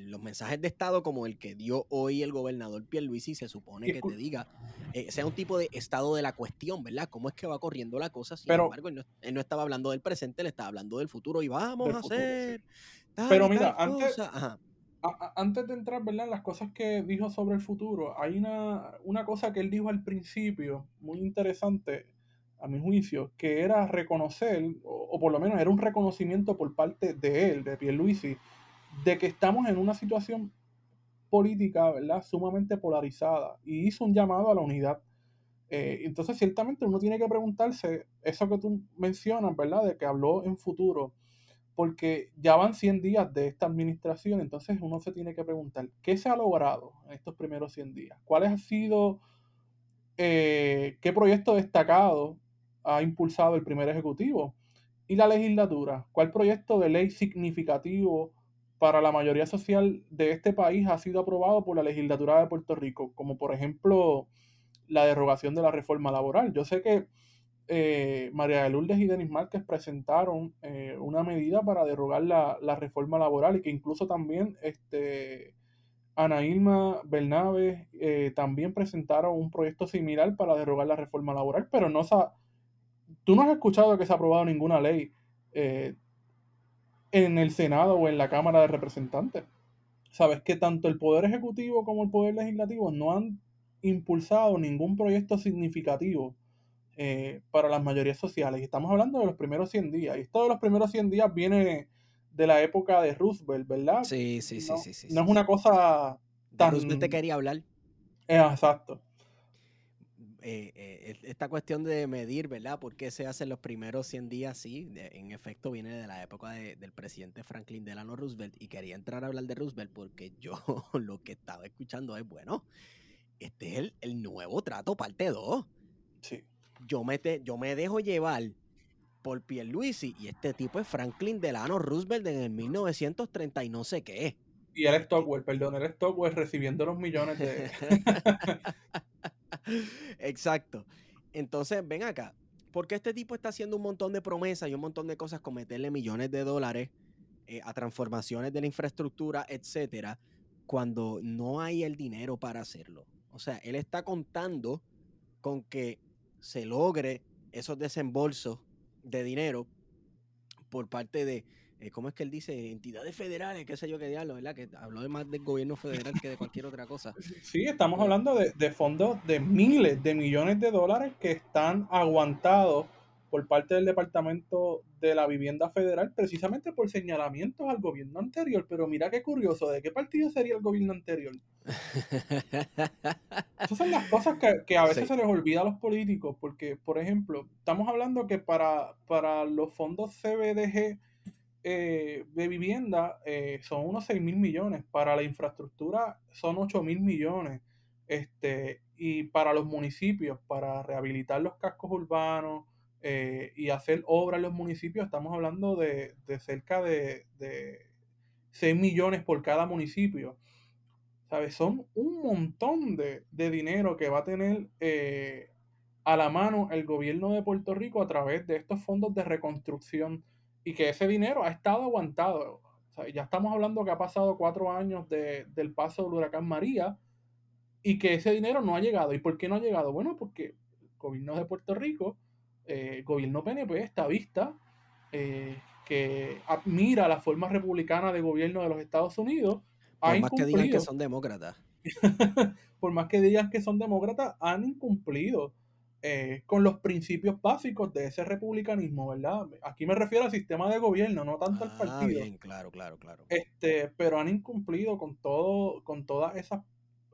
los 0.00 0.22
mensajes 0.22 0.60
de 0.60 0.68
Estado 0.68 1.02
como 1.02 1.26
el 1.26 1.38
que 1.38 1.54
dio 1.54 1.86
hoy 1.88 2.22
el 2.22 2.30
gobernador 2.30 2.84
Pierluisi 2.84 3.34
se 3.34 3.48
supone 3.48 3.90
que 3.90 4.02
te 4.02 4.16
diga, 4.16 4.46
eh, 4.92 5.10
sea 5.10 5.24
un 5.24 5.32
tipo 5.32 5.56
de 5.56 5.70
estado 5.72 6.14
de 6.14 6.20
la 6.20 6.34
cuestión, 6.34 6.82
¿verdad? 6.82 7.08
¿Cómo 7.08 7.30
es 7.30 7.34
que 7.34 7.46
va 7.46 7.58
corriendo 7.58 7.98
la 7.98 8.10
cosa? 8.10 8.36
Sin 8.36 8.52
embargo, 8.52 8.88
él 8.88 9.34
no, 9.34 9.40
estaba 9.40 9.62
hablando 9.62 9.92
del 9.92 10.00
presente, 10.00 10.42
él 10.42 10.48
estaba 10.48 10.68
hablando 10.68 10.98
del 10.98 11.08
futuro 11.08 11.42
y 11.42 11.48
vamos 11.48 11.94
a 11.94 11.98
hacer... 12.00 12.62
Pero 13.28 13.48
mira, 13.48 13.74
antes, 13.78 14.16
antes 15.36 15.66
de 15.68 15.74
entrar, 15.74 16.04
¿verdad? 16.04 16.28
Las 16.28 16.42
cosas 16.42 16.70
que 16.72 17.02
dijo 17.02 17.30
sobre 17.30 17.54
el 17.54 17.62
futuro, 17.62 18.20
hay 18.20 18.36
una, 18.36 18.92
una 19.04 19.24
cosa 19.24 19.54
que 19.54 19.60
él 19.60 19.70
dijo 19.70 19.88
al 19.88 20.02
principio, 20.02 20.86
muy 21.00 21.18
interesante, 21.18 22.06
a 22.60 22.68
mi 22.68 22.78
juicio, 22.78 23.32
que 23.36 23.62
era 23.62 23.86
reconocer, 23.86 24.62
o, 24.84 25.08
o, 25.10 25.18
por 25.18 25.32
lo 25.32 25.40
menos 25.40 25.60
era 25.60 25.68
un 25.68 25.78
reconocimiento 25.78 26.56
por 26.56 26.74
parte 26.74 27.14
de 27.14 27.50
él, 27.50 27.64
de 27.64 27.76
Pierluisi, 27.76 28.36
de 29.04 29.18
que 29.18 29.26
estamos 29.26 29.68
en 29.68 29.78
una 29.78 29.94
situación 29.94 30.52
política, 31.30 31.90
¿verdad? 31.90 32.22
Sumamente 32.22 32.76
polarizada 32.76 33.56
y 33.64 33.86
hizo 33.88 34.04
un 34.04 34.14
llamado 34.14 34.50
a 34.50 34.54
la 34.54 34.60
unidad. 34.60 35.00
Eh, 35.70 36.02
entonces, 36.04 36.36
ciertamente 36.36 36.84
uno 36.84 36.98
tiene 36.98 37.18
que 37.18 37.26
preguntarse 37.26 38.06
eso 38.20 38.48
que 38.48 38.58
tú 38.58 38.82
mencionas, 38.98 39.56
¿verdad? 39.56 39.84
De 39.84 39.96
que 39.96 40.04
habló 40.04 40.44
en 40.44 40.58
futuro, 40.58 41.14
porque 41.74 42.30
ya 42.36 42.56
van 42.56 42.74
100 42.74 43.00
días 43.00 43.32
de 43.32 43.46
esta 43.46 43.64
administración, 43.64 44.40
entonces 44.40 44.78
uno 44.82 45.00
se 45.00 45.12
tiene 45.12 45.34
que 45.34 45.42
preguntar, 45.42 45.88
¿qué 46.02 46.18
se 46.18 46.28
ha 46.28 46.36
logrado 46.36 46.92
en 47.06 47.12
estos 47.12 47.34
primeros 47.34 47.72
100 47.72 47.94
días? 47.94 48.18
¿Cuáles 48.24 48.50
han 48.50 48.58
sido, 48.58 49.20
eh, 50.18 50.98
qué 51.00 51.12
proyecto 51.14 51.54
destacado 51.54 52.36
ha 52.84 53.02
impulsado 53.02 53.54
el 53.54 53.64
primer 53.64 53.88
ejecutivo? 53.88 54.54
Y 55.08 55.16
la 55.16 55.26
legislatura, 55.26 56.06
¿cuál 56.12 56.30
proyecto 56.30 56.78
de 56.78 56.90
ley 56.90 57.10
significativo 57.10 58.32
para 58.82 59.00
la 59.00 59.12
mayoría 59.12 59.46
social 59.46 60.02
de 60.10 60.32
este 60.32 60.52
país 60.52 60.88
ha 60.88 60.98
sido 60.98 61.20
aprobado 61.20 61.64
por 61.64 61.76
la 61.76 61.84
legislatura 61.84 62.40
de 62.40 62.48
Puerto 62.48 62.74
Rico, 62.74 63.12
como 63.14 63.38
por 63.38 63.54
ejemplo 63.54 64.26
la 64.88 65.06
derogación 65.06 65.54
de 65.54 65.62
la 65.62 65.70
reforma 65.70 66.10
laboral. 66.10 66.52
Yo 66.52 66.64
sé 66.64 66.82
que 66.82 67.06
eh, 67.68 68.30
María 68.32 68.64
de 68.64 68.70
Lourdes 68.70 68.98
y 68.98 69.06
Denis 69.06 69.30
Márquez 69.30 69.62
presentaron 69.62 70.52
eh, 70.62 70.96
una 70.98 71.22
medida 71.22 71.62
para 71.62 71.84
derogar 71.84 72.24
la, 72.24 72.74
reforma 72.74 73.20
laboral 73.20 73.58
y 73.58 73.62
que 73.62 73.70
incluso 73.70 74.08
también 74.08 74.56
este, 74.62 75.54
Ana 76.16 76.44
Irma 76.44 77.02
Bernabe 77.04 77.86
eh, 78.00 78.32
también 78.34 78.74
presentaron 78.74 79.38
un 79.38 79.52
proyecto 79.52 79.86
similar 79.86 80.34
para 80.34 80.56
derogar 80.56 80.88
la 80.88 80.96
reforma 80.96 81.32
laboral, 81.32 81.68
pero 81.70 81.88
no 81.88 82.00
tú 83.22 83.36
no 83.36 83.42
has 83.42 83.52
escuchado 83.52 83.96
que 83.96 84.06
se 84.06 84.12
ha 84.12 84.16
aprobado 84.16 84.44
ninguna 84.44 84.80
ley 84.80 85.12
en 87.12 87.38
el 87.38 87.52
Senado 87.52 87.94
o 87.94 88.08
en 88.08 88.18
la 88.18 88.28
Cámara 88.28 88.60
de 88.62 88.66
Representantes. 88.66 89.44
Sabes 90.10 90.42
que 90.42 90.56
tanto 90.56 90.88
el 90.88 90.98
Poder 90.98 91.24
Ejecutivo 91.26 91.84
como 91.84 92.02
el 92.02 92.10
Poder 92.10 92.34
Legislativo 92.34 92.90
no 92.90 93.12
han 93.12 93.40
impulsado 93.82 94.58
ningún 94.58 94.96
proyecto 94.96 95.38
significativo 95.38 96.34
eh, 96.96 97.40
para 97.50 97.68
las 97.68 97.82
mayorías 97.82 98.18
sociales. 98.18 98.60
Y 98.60 98.64
estamos 98.64 98.90
hablando 98.90 99.20
de 99.20 99.26
los 99.26 99.36
primeros 99.36 99.70
100 99.70 99.92
días. 99.92 100.16
Y 100.16 100.20
esto 100.20 100.42
de 100.42 100.48
los 100.48 100.58
primeros 100.58 100.90
100 100.90 101.10
días 101.10 101.32
viene 101.32 101.88
de 102.32 102.46
la 102.46 102.62
época 102.62 103.00
de 103.02 103.14
Roosevelt, 103.14 103.66
¿verdad? 103.68 104.04
Sí, 104.04 104.40
sí, 104.42 104.60
sí, 104.60 104.72
sí, 104.78 104.94
sí. 104.94 105.08
No 105.10 105.22
es 105.22 105.28
una 105.28 105.46
cosa 105.46 106.18
tan... 106.56 106.72
Roosevelt 106.72 107.00
te 107.00 107.08
quería 107.08 107.34
hablar. 107.34 107.62
Eh, 108.28 108.38
exacto. 108.38 109.00
Eh, 110.44 110.72
eh, 110.74 111.18
esta 111.22 111.48
cuestión 111.48 111.84
de 111.84 112.08
medir, 112.08 112.48
¿verdad? 112.48 112.80
¿Por 112.80 112.96
qué 112.96 113.12
se 113.12 113.26
hacen 113.26 113.48
los 113.48 113.60
primeros 113.60 114.08
100 114.08 114.28
días? 114.28 114.58
Sí, 114.58 114.90
en 114.96 115.30
efecto 115.30 115.70
viene 115.70 115.94
de 115.94 116.06
la 116.08 116.20
época 116.20 116.50
del 116.50 116.92
presidente 116.92 117.44
Franklin 117.44 117.84
Delano 117.84 118.16
Roosevelt 118.16 118.54
y 118.60 118.66
quería 118.66 118.96
entrar 118.96 119.22
a 119.22 119.28
hablar 119.28 119.44
de 119.44 119.54
Roosevelt 119.54 119.92
porque 119.92 120.32
yo 120.40 120.52
lo 120.94 121.22
que 121.22 121.32
estaba 121.32 121.64
escuchando 121.64 122.16
es, 122.16 122.28
bueno, 122.28 122.64
este 123.38 123.78
es 123.78 123.92
el, 124.00 124.20
nuevo 124.20 124.62
trato 124.62 124.96
parte 124.96 125.30
2. 125.30 125.64
Sí. 126.22 126.42
Yo 126.88 127.04
me, 127.04 127.20
yo 127.44 127.56
me 127.56 127.76
dejo 127.76 128.00
llevar 128.00 128.42
por 129.22 129.42
Pierluisi 129.42 130.16
y 130.18 130.26
este 130.26 130.54
tipo 130.54 130.80
es 130.80 130.88
Franklin 130.88 131.40
Delano 131.40 131.78
Roosevelt 131.78 132.26
en 132.26 132.42
el 132.42 132.50
1930 132.50 133.62
y 133.62 133.68
no 133.68 133.84
sé 133.84 134.02
qué. 134.02 134.36
Y 134.74 134.86
el 134.86 135.04
Stockwell, 135.04 135.44
perdón, 135.44 135.76
el 135.76 135.92
Stockwell 135.92 136.34
recibiendo 136.34 136.84
los 136.84 136.98
millones 136.98 137.38
de... 137.38 137.70
Exacto. 140.18 140.84
Entonces, 141.32 141.86
ven 141.86 142.02
acá. 142.02 142.34
Porque 142.70 142.94
este 142.94 143.12
tipo 143.12 143.34
está 143.34 143.50
haciendo 143.50 143.76
un 143.76 143.82
montón 143.82 144.12
de 144.12 144.22
promesas 144.22 144.68
y 144.68 144.74
un 144.74 144.80
montón 144.80 145.06
de 145.06 145.16
cosas 145.16 145.40
con 145.40 145.54
meterle 145.54 145.90
millones 145.90 146.30
de 146.30 146.42
dólares 146.44 146.88
eh, 147.46 147.60
a 147.64 147.74
transformaciones 147.74 148.52
de 148.52 148.60
la 148.60 148.66
infraestructura, 148.66 149.44
etcétera, 149.48 150.18
cuando 150.66 151.20
no 151.22 151.60
hay 151.60 151.84
el 151.84 151.96
dinero 151.96 152.36
para 152.38 152.60
hacerlo? 152.60 153.04
O 153.30 153.38
sea, 153.38 153.58
él 153.58 153.74
está 153.74 154.04
contando 154.04 154.80
con 155.40 155.62
que 155.62 155.98
se 156.40 156.64
logre 156.64 157.22
esos 157.52 157.78
desembolsos 157.78 158.58
de 159.02 159.22
dinero 159.24 159.66
por 160.70 160.88
parte 160.88 161.24
de 161.24 161.44
eh, 161.82 161.90
¿cómo 161.90 162.08
es 162.08 162.14
que 162.14 162.22
él 162.22 162.30
dice? 162.30 162.70
Entidades 162.70 163.16
federales, 163.16 163.66
qué 163.66 163.76
sé 163.76 163.88
yo 163.88 163.98
qué 163.98 164.06
diablo, 164.06 164.34
¿verdad? 164.34 164.54
Que 164.54 164.68
habló 164.80 165.06
más 165.08 165.28
del 165.28 165.42
gobierno 165.42 165.74
federal 165.74 166.14
que 166.20 166.28
de 166.28 166.36
cualquier 166.36 166.66
otra 166.66 166.86
cosa. 166.86 167.12
Sí, 167.42 167.64
estamos 167.64 168.00
hablando 168.00 168.36
de, 168.36 168.70
fondos 168.70 169.18
de 169.26 169.40
miles 169.40 170.02
de 170.02 170.14
millones 170.14 170.60
de 170.60 170.70
dólares 170.70 171.12
que 171.20 171.32
están 171.32 171.88
aguantados 171.90 172.86
por 173.30 173.48
parte 173.48 173.74
del 173.74 173.84
Departamento 173.84 174.82
de 175.00 175.14
la 175.14 175.26
Vivienda 175.26 175.70
Federal, 175.70 176.12
precisamente 176.14 176.72
por 176.72 176.88
señalamientos 176.88 177.68
al 177.68 177.78
gobierno 177.78 178.20
anterior. 178.20 178.64
Pero 178.68 178.86
mira 178.86 179.10
qué 179.10 179.22
curioso, 179.22 179.68
¿de 179.70 179.82
qué 179.82 179.90
partido 179.90 180.30
sería 180.30 180.54
el 180.54 180.62
gobierno 180.62 180.92
anterior? 180.92 181.34
Esas 183.60 183.78
son 183.78 183.90
las 183.90 184.08
cosas 184.08 184.38
que, 184.66 184.76
a 184.76 184.84
veces 184.84 185.08
se 185.08 185.16
les 185.16 185.26
olvida 185.26 185.62
a 185.62 185.64
los 185.64 185.78
políticos, 185.78 186.36
porque, 186.40 186.76
por 186.76 186.98
ejemplo, 186.98 187.48
estamos 187.58 187.88
hablando 187.88 188.26
que 188.26 188.38
para, 188.38 188.94
para 189.08 189.44
los 189.44 189.74
fondos 189.74 190.14
CBDG 190.20 190.98
eh, 191.64 192.24
de 192.34 192.48
vivienda 192.48 193.20
eh, 193.24 193.60
son 193.62 193.86
unos 193.86 194.06
6 194.06 194.20
mil 194.20 194.36
millones, 194.36 194.84
para 194.90 195.14
la 195.14 195.22
infraestructura 195.22 196.18
son 196.32 196.56
8 196.58 196.82
mil 196.82 197.00
millones, 197.00 197.60
este, 198.08 198.82
y 198.96 199.24
para 199.24 199.54
los 199.54 199.64
municipios, 199.64 200.40
para 200.48 200.82
rehabilitar 200.82 201.40
los 201.40 201.54
cascos 201.56 201.92
urbanos, 201.92 202.64
eh, 203.04 203.52
y 203.56 203.70
hacer 203.70 204.02
obras 204.06 204.38
en 204.38 204.42
los 204.42 204.52
municipios, 204.52 205.04
estamos 205.04 205.32
hablando 205.32 205.76
de, 205.76 206.14
cerca 206.40 206.82
de, 206.82 207.26
6 208.50 208.76
millones 208.76 209.22
por 209.24 209.42
cada 209.42 209.66
municipio. 209.66 210.36
¿Sabes? 211.30 211.54
Son 211.54 211.86
un 211.94 212.22
montón 212.22 212.96
de, 212.96 213.24
dinero 213.30 213.96
que 213.96 214.08
va 214.08 214.18
a 214.18 214.24
tener 214.24 214.68
a 216.04 216.16
la 216.16 216.28
mano 216.28 216.68
el 216.70 216.84
gobierno 216.84 217.32
de 217.32 217.42
Puerto 217.42 217.74
Rico 217.74 218.02
a 218.02 218.08
través 218.08 218.46
de 218.46 218.56
estos 218.56 218.84
fondos 218.84 219.14
de 219.14 219.24
reconstrucción 219.24 220.22
y 220.64 220.74
que 220.74 220.88
ese 220.88 221.08
dinero 221.08 221.42
ha 221.44 221.50
estado 221.50 221.82
aguantado. 221.82 222.60
ya 223.14 223.22
estamos 223.22 223.52
hablando 223.52 223.84
que 223.84 223.90
ha 223.90 223.98
pasado 223.98 224.36
cuatro 224.36 224.70
años 224.72 225.08
del 225.08 225.72
paso 225.74 226.04
del 226.04 226.14
huracán 226.14 226.46
María 226.46 226.96
y 227.82 227.98
que 227.98 228.14
ese 228.14 228.32
dinero 228.32 228.60
no 228.60 228.76
ha 228.76 228.80
llegado. 228.80 229.12
¿Y 229.12 229.18
por 229.18 229.38
qué 229.38 229.48
no 229.48 229.56
ha 229.56 229.60
llegado? 229.60 229.92
Bueno, 229.92 230.16
porque 230.16 230.54
el 230.80 230.88
gobierno 230.98 231.34
de 231.34 231.44
Puerto 231.44 231.74
Rico 231.74 232.16
eh, 232.66 233.02
gobierno 233.04 233.42
PNP, 233.42 233.90
vista 234.08 234.54
eh, 235.10 235.58
que 235.84 236.40
admira 236.46 237.08
la 237.08 237.20
forma 237.20 237.48
republicana 237.48 238.12
de 238.12 238.20
gobierno 238.20 238.62
de 238.62 238.68
los 238.68 238.80
Estados 238.80 239.18
Unidos. 239.18 239.62
Por 239.98 240.20
más 240.20 240.30
que 240.30 240.44
digan 240.46 240.70
que 240.70 240.80
son 240.80 240.98
demócratas. 240.98 241.60
por 242.80 242.92
más 242.92 243.08
que 243.08 243.20
digan 243.20 243.50
que 243.50 243.60
son 243.60 243.78
demócratas, 243.78 244.36
han 244.40 244.64
incumplido 244.64 245.52
eh, 246.02 246.42
con 246.46 246.64
los 246.64 246.80
principios 246.80 247.40
básicos 247.40 247.92
de 247.92 248.06
ese 248.06 248.24
republicanismo, 248.24 249.08
¿verdad? 249.08 249.46
Aquí 249.62 249.86
me 249.86 249.94
refiero 249.94 250.24
al 250.24 250.30
sistema 250.30 250.68
de 250.70 250.78
gobierno, 250.78 251.24
no 251.24 251.38
tanto 251.38 251.64
al 251.64 251.70
ah, 251.74 251.78
partido. 251.78 252.20
Bien, 252.20 252.38
claro, 252.38 252.70
claro, 252.70 252.98
claro. 252.98 253.24
Este, 253.28 253.88
pero 253.96 254.18
han 254.18 254.28
incumplido 254.28 254.98
con 254.98 255.16
todo, 255.16 255.82
con 255.84 256.04
todas 256.04 256.36
esas, 256.36 256.62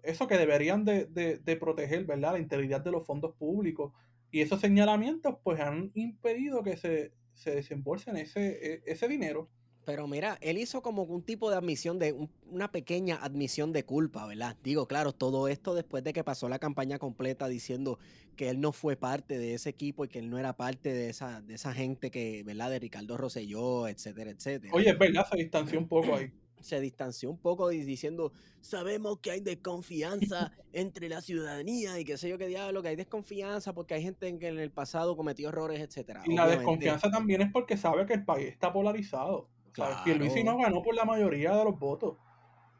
eso 0.03 0.27
que 0.27 0.39
deberían 0.39 0.85
de, 0.85 1.07
de 1.07 1.57
proteger, 1.57 2.05
¿verdad? 2.05 2.33
La 2.33 2.39
integridad 2.39 2.81
de 2.81 2.93
los 2.93 3.07
fondos 3.07 3.35
públicos, 3.35 3.93
y 4.31 4.41
esos 4.41 4.61
señalamientos 4.61 5.37
pues 5.43 5.61
han 5.61 5.91
impedido 5.95 6.63
que 6.63 6.77
se, 6.77 7.13
se 7.35 7.55
desembolsen 7.55 8.17
ese, 8.17 8.75
e, 8.75 8.83
ese 8.87 9.09
dinero. 9.09 9.49
Pero 9.89 10.07
mira, 10.07 10.37
él 10.43 10.59
hizo 10.59 10.83
como 10.83 11.05
un 11.05 11.23
tipo 11.23 11.49
de 11.49 11.57
admisión, 11.57 11.99
de 11.99 12.15
una 12.51 12.71
pequeña 12.71 13.17
admisión 13.17 13.73
de 13.73 13.87
culpa, 13.87 14.27
¿verdad? 14.27 14.55
Digo, 14.63 14.87
claro, 14.87 15.15
todo 15.15 15.49
esto 15.49 15.75
después 15.75 16.05
de 16.05 16.13
que 16.13 16.23
pasó 16.23 16.51
la 16.51 16.59
campaña 16.59 16.99
completa 16.99 17.49
diciendo 17.49 17.99
que 18.37 18.51
él 18.51 18.61
no 18.61 18.73
fue 18.73 18.97
parte 18.97 19.39
de 19.39 19.55
ese 19.55 19.71
equipo 19.71 20.05
y 20.05 20.09
que 20.09 20.19
él 20.19 20.29
no 20.29 20.37
era 20.37 20.59
parte 20.59 20.93
de 20.93 21.09
esa, 21.09 21.41
de 21.41 21.55
esa 21.55 21.73
gente 21.73 22.11
que, 22.11 22.43
¿verdad? 22.43 22.69
De 22.69 22.81
Ricardo 22.81 23.17
Rosselló, 23.17 23.89
etcétera, 23.89 24.31
etcétera. 24.31 24.75
Oye, 24.75 24.91
es 24.91 24.99
verdad, 24.99 25.27
se 25.27 25.39
distanció 25.39 25.79
un 25.79 25.89
poco 25.89 26.17
ahí 26.17 26.31
se 26.61 26.81
distanció 26.81 27.31
un 27.31 27.39
poco 27.39 27.69
diciendo, 27.69 28.33
sabemos 28.61 29.21
que 29.21 29.31
hay 29.31 29.41
desconfianza 29.41 30.51
entre 30.73 31.09
la 31.09 31.21
ciudadanía 31.21 31.99
y 32.01 32.05
qué 32.05 32.19
sé 32.19 32.29
yo 32.29 32.37
qué 32.37 32.49
diablo, 32.49 32.83
que 32.83 32.89
hay 32.89 32.97
desconfianza 32.97 33.73
porque 33.75 33.95
hay 33.95 34.03
gente 34.03 34.37
que 34.39 34.49
en 34.49 34.59
el 34.59 34.73
pasado 34.73 35.17
cometió 35.17 35.51
errores, 35.51 35.81
etcétera. 35.81 36.23
Y 36.27 36.35
la 36.35 36.49
desconfianza 36.49 37.11
también 37.11 37.43
es 37.43 37.53
porque 37.53 37.77
sabe 37.77 38.07
que 38.07 38.15
el 38.15 38.25
país 38.25 38.49
está 38.49 38.73
polarizado. 38.73 39.49
Claro. 39.87 40.05
Que 40.05 40.15
Luis 40.15 40.33
no 40.45 40.59
ganó 40.59 40.83
por 40.83 40.95
la 40.95 41.05
mayoría 41.05 41.55
de 41.55 41.65
los 41.65 41.79
votos. 41.79 42.17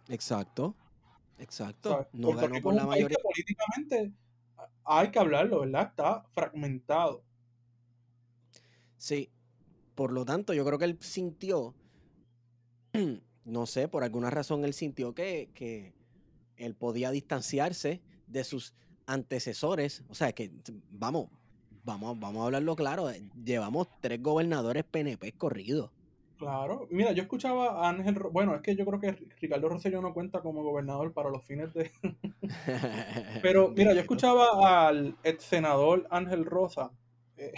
Exacto. 0.09 0.75
Exacto. 1.39 2.09
No 2.13 2.33
ganó 2.33 2.61
por 2.61 2.75
la 2.75 2.87
mayoría. 2.87 3.19
políticamente 3.23 4.13
hay 4.85 5.11
que 5.11 5.19
hablarlo, 5.19 5.61
¿verdad? 5.61 5.89
Está 5.89 6.23
fragmentado. 6.33 7.23
Sí. 8.97 9.31
Por 9.95 10.13
lo 10.13 10.25
tanto, 10.25 10.55
yo 10.55 10.65
creo 10.65 10.79
que 10.79 10.85
él 10.85 10.99
sintió 11.01 11.75
no 13.45 13.67
sé, 13.67 13.89
por 13.89 14.05
alguna 14.05 14.31
razón 14.31 14.65
él 14.65 14.75
sintió 14.75 15.15
que, 15.15 15.95
él 16.57 16.75
podía 16.75 17.11
distanciarse 17.11 18.03
de 18.27 18.45
sus 18.45 18.75
antecesores. 19.07 20.03
O 20.09 20.15
sea, 20.15 20.33
que 20.33 20.51
vamos, 20.91 21.29
vamos, 21.85 22.19
vamos 22.19 22.43
a 22.43 22.47
hablarlo 22.47 22.75
claro. 22.75 23.11
Llevamos 23.45 23.89
tres 24.01 24.21
gobernadores 24.21 24.85
PNP 24.85 25.33
corridos. 25.33 25.93
Claro, 26.39 26.87
mira, 26.91 27.11
yo 27.11 27.23
escuchaba 27.23 27.85
a 27.85 27.89
Ángel, 27.89 28.15
bueno, 28.31 28.55
es 28.55 28.63
que 28.63 28.77
yo 28.77 28.87
creo 28.87 29.01
que 29.01 29.11
Ricardo 29.41 29.69
Rosselló 29.69 30.01
no 30.01 30.15
cuenta 30.15 30.41
como 30.41 30.63
gobernador 30.63 31.13
para 31.13 31.31
los 31.31 31.45
fines 31.45 31.75
de... 31.75 31.91
Pero 33.43 33.71
mira, 33.77 33.93
yo 33.93 34.01
escuchaba 34.01 34.87
al 34.87 35.17
ex 35.25 35.43
senador 35.43 36.07
Ángel 36.11 36.45
Rosa 36.45 36.93
eh, 37.37 37.53